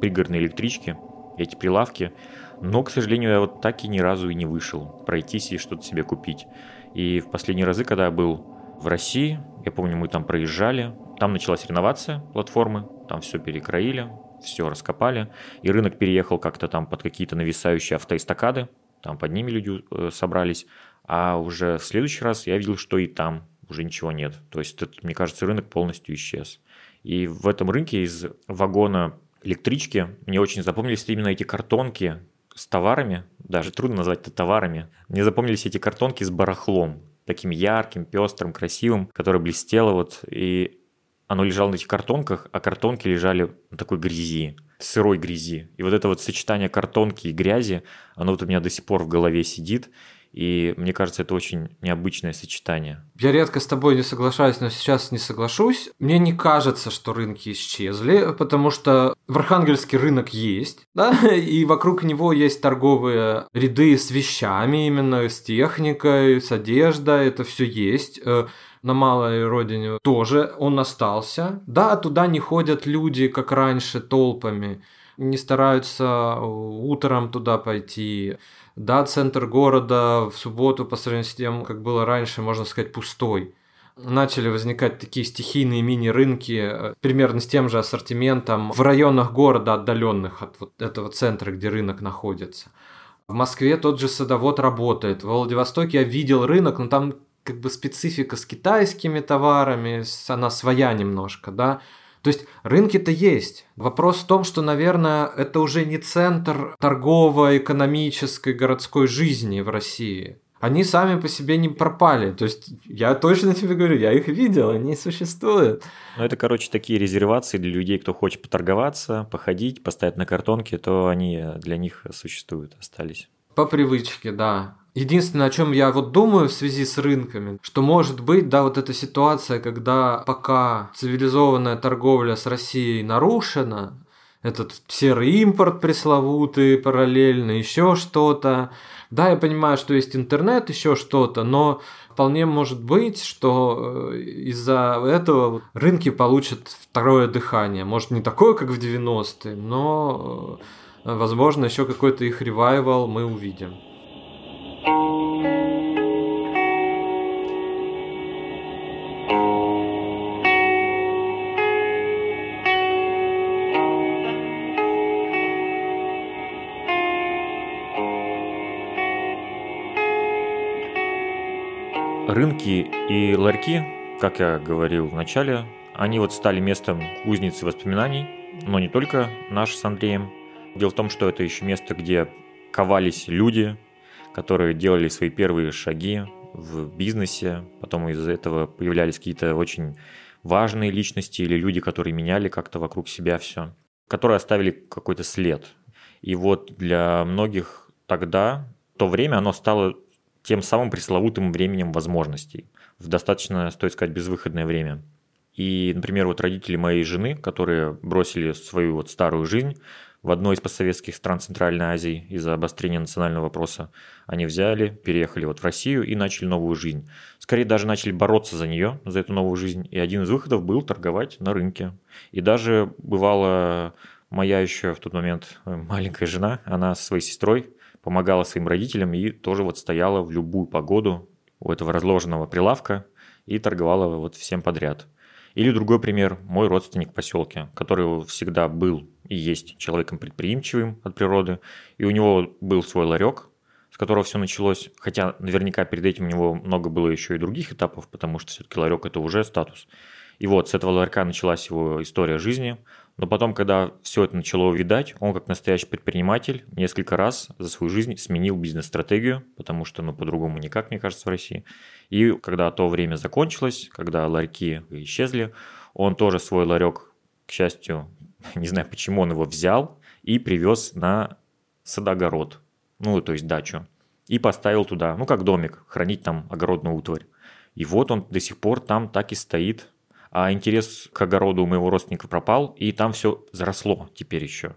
пригородной 0.00 0.38
электрички 0.38 0.96
эти 1.38 1.56
прилавки, 1.56 2.12
но, 2.60 2.84
к 2.84 2.90
сожалению, 2.90 3.30
я 3.32 3.40
вот 3.40 3.62
так 3.62 3.82
и 3.82 3.88
ни 3.88 3.98
разу 3.98 4.28
и 4.28 4.34
не 4.36 4.46
вышел 4.46 5.02
пройтись 5.04 5.50
и 5.50 5.58
что-то 5.58 5.82
себе 5.82 6.04
купить. 6.04 6.46
И 6.94 7.18
в 7.18 7.32
последние 7.32 7.66
разы, 7.66 7.82
когда 7.82 8.04
я 8.04 8.12
был 8.12 8.46
в 8.78 8.86
России, 8.86 9.40
я 9.64 9.72
помню, 9.72 9.96
мы 9.96 10.06
там 10.06 10.22
проезжали, 10.22 10.94
там 11.18 11.32
началась 11.32 11.66
реновация 11.66 12.20
платформы, 12.32 12.88
там 13.08 13.22
все 13.22 13.40
перекроили, 13.40 14.08
все 14.40 14.68
раскопали, 14.68 15.32
и 15.62 15.72
рынок 15.72 15.98
переехал 15.98 16.38
как-то 16.38 16.68
там 16.68 16.86
под 16.86 17.02
какие-то 17.02 17.34
нависающие 17.34 17.96
автоэстакады, 17.96 18.68
там 19.04 19.18
под 19.18 19.32
ними 19.32 19.50
люди 19.50 19.84
э, 19.90 20.08
собрались, 20.10 20.66
а 21.04 21.36
уже 21.36 21.76
в 21.76 21.84
следующий 21.84 22.24
раз 22.24 22.46
я 22.46 22.56
видел, 22.56 22.78
что 22.78 22.96
и 22.96 23.06
там 23.06 23.46
уже 23.68 23.84
ничего 23.84 24.12
нет. 24.12 24.34
То 24.50 24.60
есть, 24.60 24.80
это, 24.80 24.94
мне 25.02 25.14
кажется, 25.14 25.44
рынок 25.44 25.68
полностью 25.68 26.14
исчез. 26.14 26.60
И 27.02 27.26
в 27.26 27.46
этом 27.46 27.70
рынке 27.70 28.02
из 28.02 28.24
вагона 28.48 29.18
электрички 29.42 30.08
мне 30.26 30.40
очень 30.40 30.62
запомнились 30.62 31.04
именно 31.06 31.28
эти 31.28 31.42
картонки 31.42 32.22
с 32.54 32.66
товарами, 32.66 33.24
даже 33.38 33.72
трудно 33.72 33.98
назвать 33.98 34.20
это 34.22 34.30
товарами. 34.30 34.88
Мне 35.08 35.22
запомнились 35.22 35.66
эти 35.66 35.76
картонки 35.76 36.24
с 36.24 36.30
барахлом, 36.30 37.02
таким 37.26 37.50
ярким, 37.50 38.06
пестрым, 38.06 38.54
красивым, 38.54 39.08
которое 39.08 39.38
блестело 39.38 39.92
вот, 39.92 40.24
и 40.30 40.80
оно 41.26 41.44
лежало 41.44 41.70
на 41.70 41.74
этих 41.74 41.88
картонках, 41.88 42.48
а 42.52 42.60
картонки 42.60 43.06
лежали 43.06 43.52
на 43.70 43.76
такой 43.76 43.98
грязи, 43.98 44.56
сырой 44.84 45.18
грязи. 45.18 45.68
И 45.76 45.82
вот 45.82 45.92
это 45.92 46.08
вот 46.08 46.20
сочетание 46.20 46.68
картонки 46.68 47.28
и 47.28 47.32
грязи, 47.32 47.82
оно 48.14 48.32
вот 48.32 48.42
у 48.42 48.46
меня 48.46 48.60
до 48.60 48.70
сих 48.70 48.84
пор 48.84 49.02
в 49.02 49.08
голове 49.08 49.44
сидит. 49.44 49.90
И 50.34 50.74
мне 50.76 50.92
кажется, 50.92 51.22
это 51.22 51.32
очень 51.32 51.76
необычное 51.80 52.32
сочетание. 52.32 53.04
Я 53.20 53.30
редко 53.30 53.60
с 53.60 53.68
тобой 53.68 53.94
не 53.94 54.02
соглашаюсь, 54.02 54.60
но 54.60 54.68
сейчас 54.68 55.12
не 55.12 55.18
соглашусь. 55.18 55.90
Мне 56.00 56.18
не 56.18 56.32
кажется, 56.32 56.90
что 56.90 57.12
рынки 57.12 57.52
исчезли, 57.52 58.34
потому 58.36 58.70
что 58.70 59.14
в 59.28 59.38
Архангельске 59.38 59.96
рынок 59.96 60.30
есть, 60.34 60.88
да, 60.94 61.12
и 61.32 61.64
вокруг 61.64 62.02
него 62.02 62.32
есть 62.32 62.60
торговые 62.60 63.46
ряды 63.54 63.96
с 63.96 64.10
вещами, 64.10 64.88
именно 64.88 65.28
с 65.28 65.40
техникой, 65.40 66.40
с 66.40 66.50
одеждой, 66.50 67.28
это 67.28 67.44
все 67.44 67.64
есть 67.64 68.20
э, 68.24 68.48
на 68.84 68.92
малой 68.92 69.48
родине 69.48 69.98
тоже 70.02 70.54
он 70.58 70.78
остался. 70.78 71.62
Да, 71.66 71.96
туда 71.96 72.26
не 72.26 72.38
ходят 72.38 72.84
люди, 72.84 73.28
как 73.28 73.50
раньше, 73.50 73.98
толпами, 73.98 74.82
не 75.16 75.38
стараются 75.38 76.36
утром 76.40 77.30
туда 77.30 77.56
пойти. 77.56 78.36
Да, 78.76 79.04
центр 79.04 79.46
города 79.46 80.28
в 80.30 80.36
субботу 80.36 80.84
по 80.84 80.96
сравнению 80.96 81.30
с 81.30 81.34
тем, 81.34 81.64
как 81.64 81.80
было 81.80 82.04
раньше, 82.04 82.42
можно 82.42 82.66
сказать, 82.66 82.92
пустой. 82.92 83.54
Начали 83.96 84.50
возникать 84.50 84.98
такие 84.98 85.24
стихийные 85.24 85.80
мини-рынки 85.80 86.68
э, 86.70 86.94
примерно 87.00 87.40
с 87.40 87.46
тем 87.46 87.68
же 87.68 87.78
ассортиментом 87.78 88.72
в 88.72 88.80
районах 88.80 89.32
города, 89.32 89.74
отдаленных 89.74 90.42
от 90.42 90.56
вот 90.58 90.72
этого 90.82 91.08
центра, 91.08 91.52
где 91.52 91.68
рынок 91.68 92.00
находится. 92.00 92.70
В 93.28 93.32
Москве 93.32 93.76
тот 93.76 94.00
же 94.00 94.08
садовод 94.08 94.58
работает. 94.58 95.22
В 95.22 95.28
Владивостоке 95.28 95.98
я 95.98 96.02
видел 96.02 96.44
рынок, 96.44 96.80
но 96.80 96.88
там 96.88 97.14
как 97.44 97.60
бы 97.60 97.70
специфика 97.70 98.36
с 98.36 98.44
китайскими 98.46 99.20
товарами, 99.20 100.02
она 100.28 100.50
своя 100.50 100.92
немножко, 100.92 101.52
да. 101.52 101.80
То 102.22 102.28
есть 102.28 102.46
рынки-то 102.62 103.10
есть. 103.10 103.66
Вопрос 103.76 104.20
в 104.20 104.26
том, 104.26 104.44
что, 104.44 104.62
наверное, 104.62 105.26
это 105.26 105.60
уже 105.60 105.84
не 105.84 105.98
центр 105.98 106.74
торгово-экономической 106.80 108.54
городской 108.54 109.06
жизни 109.06 109.60
в 109.60 109.68
России. 109.68 110.38
Они 110.58 110.82
сами 110.82 111.20
по 111.20 111.28
себе 111.28 111.58
не 111.58 111.68
пропали. 111.68 112.32
То 112.32 112.46
есть 112.46 112.70
я 112.86 113.14
точно 113.14 113.54
тебе 113.54 113.74
говорю, 113.74 113.98
я 113.98 114.12
их 114.12 114.28
видел, 114.28 114.70
они 114.70 114.96
существуют. 114.96 115.84
Ну, 116.16 116.24
это, 116.24 116.36
короче, 116.36 116.70
такие 116.70 116.98
резервации 116.98 117.58
для 117.58 117.70
людей, 117.70 117.98
кто 117.98 118.14
хочет 118.14 118.40
поторговаться, 118.40 119.28
походить, 119.30 119.82
поставить 119.82 120.16
на 120.16 120.24
картонке, 120.24 120.78
то 120.78 121.08
они 121.08 121.44
для 121.58 121.76
них 121.76 122.06
существуют, 122.10 122.74
остались. 122.80 123.28
По 123.54 123.66
привычке, 123.66 124.32
да. 124.32 124.78
Единственное, 124.94 125.48
о 125.48 125.50
чем 125.50 125.72
я 125.72 125.90
вот 125.90 126.12
думаю 126.12 126.48
в 126.48 126.52
связи 126.52 126.84
с 126.84 126.98
рынками, 126.98 127.58
что 127.62 127.82
может 127.82 128.20
быть, 128.20 128.48
да, 128.48 128.62
вот 128.62 128.78
эта 128.78 128.94
ситуация, 128.94 129.58
когда 129.58 130.22
пока 130.24 130.92
цивилизованная 130.94 131.76
торговля 131.76 132.36
с 132.36 132.46
Россией 132.46 133.02
нарушена, 133.02 133.98
этот 134.42 134.82
серый 134.86 135.32
импорт 135.40 135.80
пресловутый 135.80 136.78
параллельно, 136.78 137.52
еще 137.52 137.96
что-то. 137.96 138.70
Да, 139.10 139.30
я 139.30 139.36
понимаю, 139.36 139.78
что 139.78 139.94
есть 139.94 140.14
интернет, 140.14 140.68
еще 140.68 140.94
что-то, 140.94 141.42
но 141.42 141.80
вполне 142.10 142.46
может 142.46 142.80
быть, 142.80 143.20
что 143.20 144.12
э, 144.12 144.18
из-за 144.20 145.02
этого 145.04 145.62
рынки 145.72 146.10
получат 146.10 146.68
второе 146.68 147.26
дыхание. 147.26 147.84
Может, 147.84 148.12
не 148.12 148.22
такое, 148.22 148.54
как 148.54 148.68
в 148.68 148.78
90-е, 148.78 149.56
но, 149.56 150.60
э, 151.04 151.16
возможно, 151.16 151.64
еще 151.64 151.84
какой-то 151.86 152.24
их 152.24 152.42
ревайвал 152.42 153.08
мы 153.08 153.24
увидим. 153.24 153.74
Рынки 154.86 156.10
и 173.08 173.36
ларьки, 173.36 173.82
как 174.20 174.40
я 174.40 174.58
говорил 174.58 175.06
в 175.06 175.14
начале, 175.14 175.64
они 175.94 176.18
вот 176.18 176.34
стали 176.34 176.60
местом 176.60 177.02
кузницы 177.22 177.64
воспоминаний, 177.64 178.26
но 178.66 178.78
не 178.78 178.88
только 178.88 179.30
наш 179.48 179.74
с 179.74 179.82
Андреем. 179.86 180.30
Дело 180.74 180.90
в 180.90 180.94
том, 180.94 181.08
что 181.08 181.30
это 181.30 181.42
еще 181.42 181.64
место, 181.64 181.94
где 181.94 182.28
ковались 182.70 183.28
люди, 183.28 183.78
которые 184.34 184.74
делали 184.74 185.08
свои 185.08 185.30
первые 185.30 185.70
шаги 185.72 186.22
в 186.52 186.94
бизнесе, 186.96 187.64
потом 187.80 188.08
из-за 188.08 188.32
этого 188.32 188.66
появлялись 188.66 189.18
какие-то 189.18 189.54
очень 189.54 189.96
важные 190.42 190.90
личности 190.90 191.42
или 191.42 191.56
люди, 191.56 191.80
которые 191.80 192.12
меняли 192.12 192.48
как-то 192.48 192.78
вокруг 192.78 193.08
себя 193.08 193.38
все, 193.38 193.74
которые 194.08 194.36
оставили 194.36 194.70
какой-то 194.70 195.24
след. 195.24 195.64
И 196.20 196.34
вот 196.34 196.74
для 196.76 197.24
многих 197.24 197.90
тогда 198.06 198.68
то 198.96 199.08
время, 199.08 199.38
оно 199.38 199.52
стало 199.52 199.94
тем 200.42 200.62
самым 200.62 200.90
пресловутым 200.90 201.52
временем 201.52 201.92
возможностей 201.92 202.68
в 202.98 203.08
достаточно, 203.08 203.70
стоит 203.70 203.92
сказать, 203.92 204.14
безвыходное 204.14 204.66
время. 204.66 205.02
И, 205.54 205.92
например, 205.94 206.26
вот 206.26 206.40
родители 206.40 206.76
моей 206.76 207.04
жены, 207.04 207.36
которые 207.36 207.92
бросили 207.92 208.52
свою 208.52 208.94
вот 208.94 209.10
старую 209.10 209.46
жизнь, 209.46 209.76
в 210.24 210.30
одной 210.30 210.54
из 210.54 210.60
постсоветских 210.60 211.14
стран 211.14 211.38
Центральной 211.38 211.84
Азии 211.84 212.26
из-за 212.30 212.54
обострения 212.54 212.98
национального 212.98 213.44
вопроса. 213.44 213.90
Они 214.26 214.46
взяли, 214.46 214.88
переехали 214.88 215.44
вот 215.44 215.60
в 215.60 215.64
Россию 215.64 216.02
и 216.02 216.16
начали 216.16 216.46
новую 216.46 216.74
жизнь. 216.76 217.06
Скорее 217.38 217.66
даже 217.66 217.86
начали 217.86 218.10
бороться 218.10 218.56
за 218.56 218.66
нее, 218.66 219.00
за 219.04 219.20
эту 219.20 219.34
новую 219.34 219.54
жизнь. 219.56 219.86
И 219.90 219.98
один 219.98 220.22
из 220.22 220.30
выходов 220.30 220.64
был 220.64 220.80
торговать 220.80 221.38
на 221.40 221.52
рынке. 221.52 221.92
И 222.32 222.40
даже 222.40 222.94
бывало 222.96 223.94
моя 224.30 224.60
еще 224.60 224.94
в 224.94 224.98
тот 224.98 225.12
момент 225.12 225.60
э, 225.66 225.76
маленькая 225.76 226.26
жена, 226.26 226.60
она 226.64 226.94
со 226.94 227.02
своей 227.02 227.22
сестрой 227.22 227.74
помогала 228.02 228.44
своим 228.44 228.66
родителям 228.66 229.12
и 229.12 229.30
тоже 229.30 229.62
вот 229.62 229.76
стояла 229.76 230.22
в 230.22 230.30
любую 230.30 230.66
погоду 230.66 231.28
у 231.60 231.70
этого 231.70 231.92
разложенного 231.92 232.46
прилавка 232.46 233.04
и 233.44 233.58
торговала 233.58 234.16
вот 234.16 234.36
всем 234.36 234.62
подряд. 234.62 235.06
Или 235.54 235.70
другой 235.70 236.00
пример, 236.00 236.38
мой 236.44 236.68
родственник 236.68 237.10
в 237.10 237.14
поселке, 237.14 237.68
который 237.74 238.24
всегда 238.24 238.68
был 238.68 239.08
и 239.28 239.36
есть 239.36 239.78
человеком 239.78 240.18
предприимчивым 240.18 241.00
от 241.02 241.14
природы, 241.14 241.60
и 241.96 242.04
у 242.04 242.10
него 242.10 242.56
был 242.60 242.82
свой 242.82 243.06
ларек, 243.06 243.48
с 243.94 243.96
которого 243.96 244.24
все 244.24 244.38
началось, 244.38 244.90
хотя 244.98 245.36
наверняка 245.38 245.84
перед 245.84 246.04
этим 246.04 246.24
у 246.24 246.28
него 246.28 246.52
много 246.52 246.90
было 246.90 247.06
еще 247.10 247.36
и 247.36 247.38
других 247.38 247.72
этапов, 247.72 248.08
потому 248.08 248.40
что 248.40 248.50
все-таки 248.50 248.80
ларек 248.80 249.06
это 249.06 249.20
уже 249.20 249.44
статус. 249.44 249.86
И 250.40 250.48
вот 250.48 250.68
с 250.68 250.74
этого 250.74 250.90
ларька 250.90 251.24
началась 251.24 251.70
его 251.70 252.02
история 252.02 252.38
жизни, 252.38 252.76
но 253.18 253.28
потом, 253.28 253.54
когда 253.54 253.92
все 254.02 254.24
это 254.24 254.34
начало 254.34 254.64
увидать, 254.64 255.14
он 255.20 255.32
как 255.32 255.46
настоящий 255.46 255.86
предприниматель 255.86 256.64
несколько 256.72 257.16
раз 257.16 257.50
за 257.60 257.68
свою 257.68 257.88
жизнь 257.88 258.16
сменил 258.16 258.56
бизнес-стратегию, 258.56 259.44
потому 259.56 259.84
что, 259.84 260.02
ну, 260.02 260.12
по-другому 260.12 260.58
никак, 260.58 260.90
мне 260.90 260.98
кажется, 260.98 261.26
в 261.26 261.30
России. 261.30 261.64
И 262.10 262.32
когда 262.32 262.72
то 262.72 262.88
время 262.88 263.14
закончилось, 263.14 263.88
когда 263.92 264.26
ларьки 264.26 264.82
исчезли, 264.90 265.54
он 265.92 266.16
тоже 266.16 266.40
свой 266.40 266.66
ларек, 266.66 267.12
к 267.46 267.52
счастью, 267.52 268.10
не 268.56 268.66
знаю, 268.66 268.88
почему 268.90 269.22
он 269.22 269.30
его 269.30 269.44
взял 269.44 270.00
и 270.24 270.40
привез 270.40 270.94
на 270.94 271.38
садогород, 271.84 272.58
ну, 272.98 273.20
то 273.20 273.32
есть 273.32 273.46
дачу, 273.46 273.86
и 274.26 274.38
поставил 274.38 274.84
туда, 274.84 275.16
ну, 275.16 275.26
как 275.26 275.44
домик, 275.44 275.84
хранить 275.86 276.22
там 276.22 276.46
огородную 276.50 276.96
утварь. 276.96 277.26
И 277.74 277.84
вот 277.84 278.10
он 278.10 278.26
до 278.30 278.40
сих 278.40 278.58
пор 278.58 278.80
там 278.80 279.08
так 279.08 279.32
и 279.32 279.34
стоит, 279.34 279.90
а 280.30 280.52
интерес 280.52 281.08
к 281.12 281.22
огороду 281.22 281.62
у 281.62 281.66
моего 281.66 281.90
родственника 281.90 282.28
пропал, 282.28 282.74
и 282.78 282.92
там 282.92 283.12
все 283.12 283.44
заросло 283.52 284.08
теперь 284.14 284.42
еще. 284.42 284.76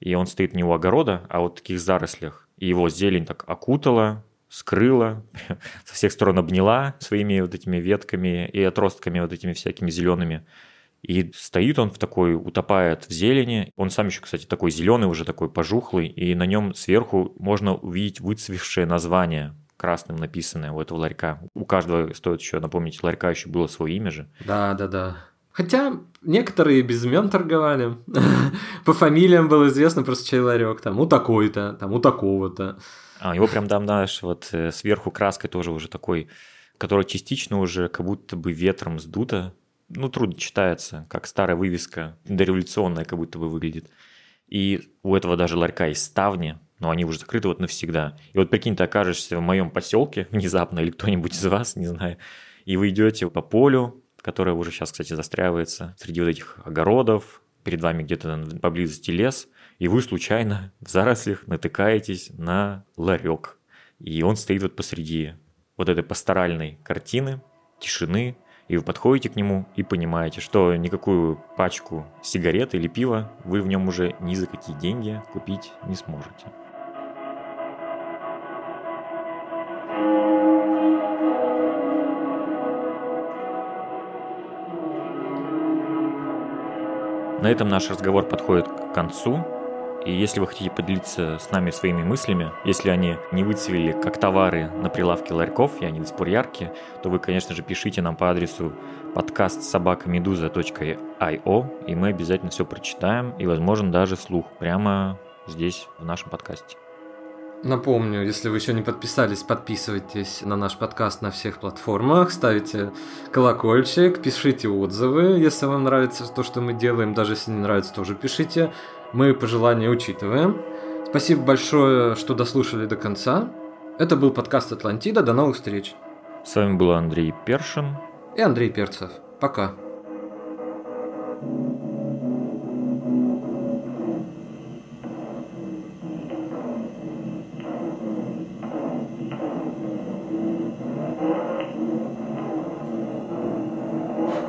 И 0.00 0.14
он 0.14 0.26
стоит 0.26 0.54
не 0.54 0.64
у 0.64 0.72
огорода, 0.72 1.24
а 1.28 1.40
вот 1.40 1.52
в 1.54 1.62
таких 1.62 1.80
зарослях. 1.80 2.48
И 2.58 2.66
его 2.66 2.88
зелень 2.88 3.24
так 3.24 3.44
окутала, 3.46 4.24
скрыла, 4.48 5.24
со 5.84 5.94
всех 5.94 6.12
сторон 6.12 6.38
обняла 6.38 6.94
своими 6.98 7.40
вот 7.40 7.54
этими 7.54 7.78
ветками 7.78 8.48
и 8.48 8.62
отростками 8.62 9.20
вот 9.20 9.32
этими 9.32 9.52
всякими 9.52 9.90
зелеными. 9.90 10.46
И 11.02 11.30
стоит 11.34 11.78
он 11.78 11.90
в 11.90 11.98
такой, 11.98 12.34
утопает 12.34 13.04
в 13.04 13.12
зелени. 13.12 13.72
Он 13.76 13.90
сам 13.90 14.08
еще, 14.08 14.20
кстати, 14.20 14.46
такой 14.46 14.70
зеленый, 14.70 15.06
уже 15.06 15.24
такой 15.24 15.48
пожухлый. 15.48 16.08
И 16.08 16.34
на 16.34 16.44
нем 16.44 16.74
сверху 16.74 17.34
можно 17.38 17.74
увидеть 17.74 18.20
выцвевшее 18.20 18.86
название 18.86 19.54
красным 19.76 20.16
написанное 20.16 20.72
у 20.72 20.80
этого 20.80 20.98
ларька. 20.98 21.40
У 21.54 21.64
каждого, 21.64 22.12
стоит 22.12 22.40
еще 22.40 22.58
напомнить, 22.58 23.02
ларька 23.02 23.30
еще 23.30 23.48
было 23.48 23.68
свое 23.68 23.96
имя 23.96 24.10
же. 24.10 24.28
Да, 24.44 24.74
да, 24.74 24.88
да. 24.88 25.16
Хотя 25.52 26.00
некоторые 26.22 26.82
без 26.82 27.04
имен 27.04 27.30
торговали. 27.30 27.96
По 28.84 28.92
фамилиям 28.92 29.48
было 29.48 29.68
известно 29.68 30.02
просто 30.02 30.28
чей 30.28 30.40
ларек. 30.40 30.80
Там 30.80 31.00
у 31.00 31.06
такой-то, 31.06 31.72
там 31.80 31.92
у 31.92 32.00
такого-то. 32.00 32.78
А, 33.20 33.34
его 33.34 33.46
прям 33.46 33.66
там, 33.66 33.84
знаешь, 33.84 34.22
вот 34.22 34.48
э, 34.52 34.70
сверху 34.70 35.10
краской 35.10 35.50
тоже 35.50 35.72
уже 35.72 35.88
такой, 35.88 36.28
которая 36.76 37.04
частично 37.04 37.58
уже 37.58 37.88
как 37.88 38.06
будто 38.06 38.36
бы 38.36 38.52
ветром 38.52 39.00
сдута. 39.00 39.52
Ну, 39.88 40.08
трудно 40.08 40.36
читается, 40.36 41.06
как 41.08 41.26
старая 41.26 41.56
вывеска, 41.56 42.18
дореволюционная 42.24 43.04
как 43.04 43.18
будто 43.18 43.38
бы 43.38 43.48
выглядит. 43.48 43.90
И 44.46 44.92
у 45.02 45.14
этого 45.14 45.36
даже 45.36 45.56
ларька 45.56 45.86
есть 45.86 46.04
ставни, 46.04 46.58
но 46.78 46.90
они 46.90 47.04
уже 47.04 47.18
закрыты 47.18 47.48
вот 47.48 47.60
навсегда. 47.60 48.16
И 48.32 48.38
вот 48.38 48.50
прикинь, 48.50 48.76
ты 48.76 48.84
окажешься 48.84 49.38
в 49.38 49.42
моем 49.42 49.70
поселке 49.70 50.26
внезапно, 50.30 50.80
или 50.80 50.90
кто-нибудь 50.90 51.32
из 51.32 51.44
вас, 51.46 51.76
не 51.76 51.86
знаю, 51.86 52.18
и 52.64 52.76
вы 52.76 52.90
идете 52.90 53.28
по 53.30 53.40
полю, 53.42 54.04
которое 54.20 54.52
уже 54.52 54.70
сейчас, 54.70 54.92
кстати, 54.92 55.14
застраивается, 55.14 55.94
среди 55.98 56.20
вот 56.20 56.28
этих 56.28 56.58
огородов, 56.64 57.42
перед 57.64 57.80
вами 57.80 58.02
где-то 58.02 58.46
поблизости 58.60 59.10
лес, 59.10 59.48
и 59.78 59.88
вы 59.88 60.02
случайно 60.02 60.72
в 60.80 60.88
зарослях 60.88 61.46
натыкаетесь 61.46 62.30
на 62.36 62.84
ларек. 62.96 63.58
И 63.98 64.22
он 64.22 64.36
стоит 64.36 64.62
вот 64.62 64.76
посреди 64.76 65.34
вот 65.76 65.88
этой 65.88 66.02
пасторальной 66.02 66.78
картины, 66.82 67.40
тишины, 67.80 68.36
и 68.68 68.76
вы 68.76 68.82
подходите 68.82 69.30
к 69.30 69.36
нему 69.36 69.64
и 69.74 69.82
понимаете, 69.82 70.40
что 70.40 70.76
никакую 70.76 71.42
пачку 71.56 72.06
сигарет 72.22 72.74
или 72.74 72.86
пива 72.86 73.32
вы 73.44 73.62
в 73.62 73.66
нем 73.66 73.88
уже 73.88 74.14
ни 74.20 74.34
за 74.34 74.46
какие 74.46 74.76
деньги 74.76 75.20
купить 75.32 75.72
не 75.86 75.96
сможете. 75.96 76.46
На 87.40 87.46
этом 87.52 87.68
наш 87.68 87.88
разговор 87.88 88.24
подходит 88.24 88.68
к 88.68 88.92
концу. 88.92 89.57
И 90.06 90.12
если 90.12 90.40
вы 90.40 90.46
хотите 90.46 90.70
поделиться 90.70 91.38
с 91.38 91.50
нами 91.50 91.70
своими 91.70 92.02
мыслями, 92.02 92.50
если 92.64 92.90
они 92.90 93.16
не 93.32 93.44
выцвели 93.44 93.92
как 93.92 94.18
товары 94.18 94.70
на 94.70 94.88
прилавке 94.88 95.34
ларьков, 95.34 95.80
и 95.80 95.84
они 95.84 96.00
до 96.00 96.06
сих 96.06 96.16
пор 96.16 96.28
яркие, 96.28 96.72
то 97.02 97.10
вы, 97.10 97.18
конечно 97.18 97.54
же, 97.54 97.62
пишите 97.62 98.00
нам 98.00 98.16
по 98.16 98.30
адресу 98.30 98.72
подкаст 99.14 99.62
собакамедуза.io, 99.62 101.86
и 101.86 101.94
мы 101.94 102.08
обязательно 102.08 102.50
все 102.50 102.64
прочитаем, 102.64 103.34
и, 103.38 103.46
возможно, 103.46 103.90
даже 103.90 104.16
вслух, 104.16 104.46
прямо 104.58 105.18
здесь, 105.46 105.88
в 105.98 106.04
нашем 106.04 106.30
подкасте. 106.30 106.76
Напомню, 107.64 108.24
если 108.24 108.48
вы 108.48 108.58
еще 108.58 108.72
не 108.72 108.82
подписались, 108.82 109.42
подписывайтесь 109.42 110.42
на 110.42 110.56
наш 110.56 110.76
подкаст 110.76 111.22
на 111.22 111.32
всех 111.32 111.58
платформах, 111.58 112.30
ставите 112.30 112.92
колокольчик, 113.32 114.22
пишите 114.22 114.68
отзывы, 114.68 115.40
если 115.40 115.66
вам 115.66 115.82
нравится 115.84 116.32
то, 116.32 116.44
что 116.44 116.60
мы 116.60 116.72
делаем, 116.72 117.14
даже 117.14 117.32
если 117.32 117.50
не 117.50 117.58
нравится, 117.58 117.92
тоже 117.92 118.14
пишите. 118.14 118.72
Мы 119.12 119.34
пожелания 119.34 119.88
учитываем. 119.88 120.62
Спасибо 121.08 121.42
большое, 121.42 122.14
что 122.14 122.34
дослушали 122.34 122.86
до 122.86 122.96
конца. 122.96 123.50
Это 123.98 124.14
был 124.14 124.30
подкаст 124.30 124.72
Атлантида. 124.72 125.22
До 125.22 125.32
новых 125.32 125.56
встреч. 125.56 125.94
С 126.44 126.54
вами 126.54 126.76
был 126.76 126.92
Андрей 126.92 127.34
Першин 127.44 127.96
и 128.36 128.40
Андрей 128.40 128.70
Перцев. 128.70 129.10
Пока. 129.40 129.72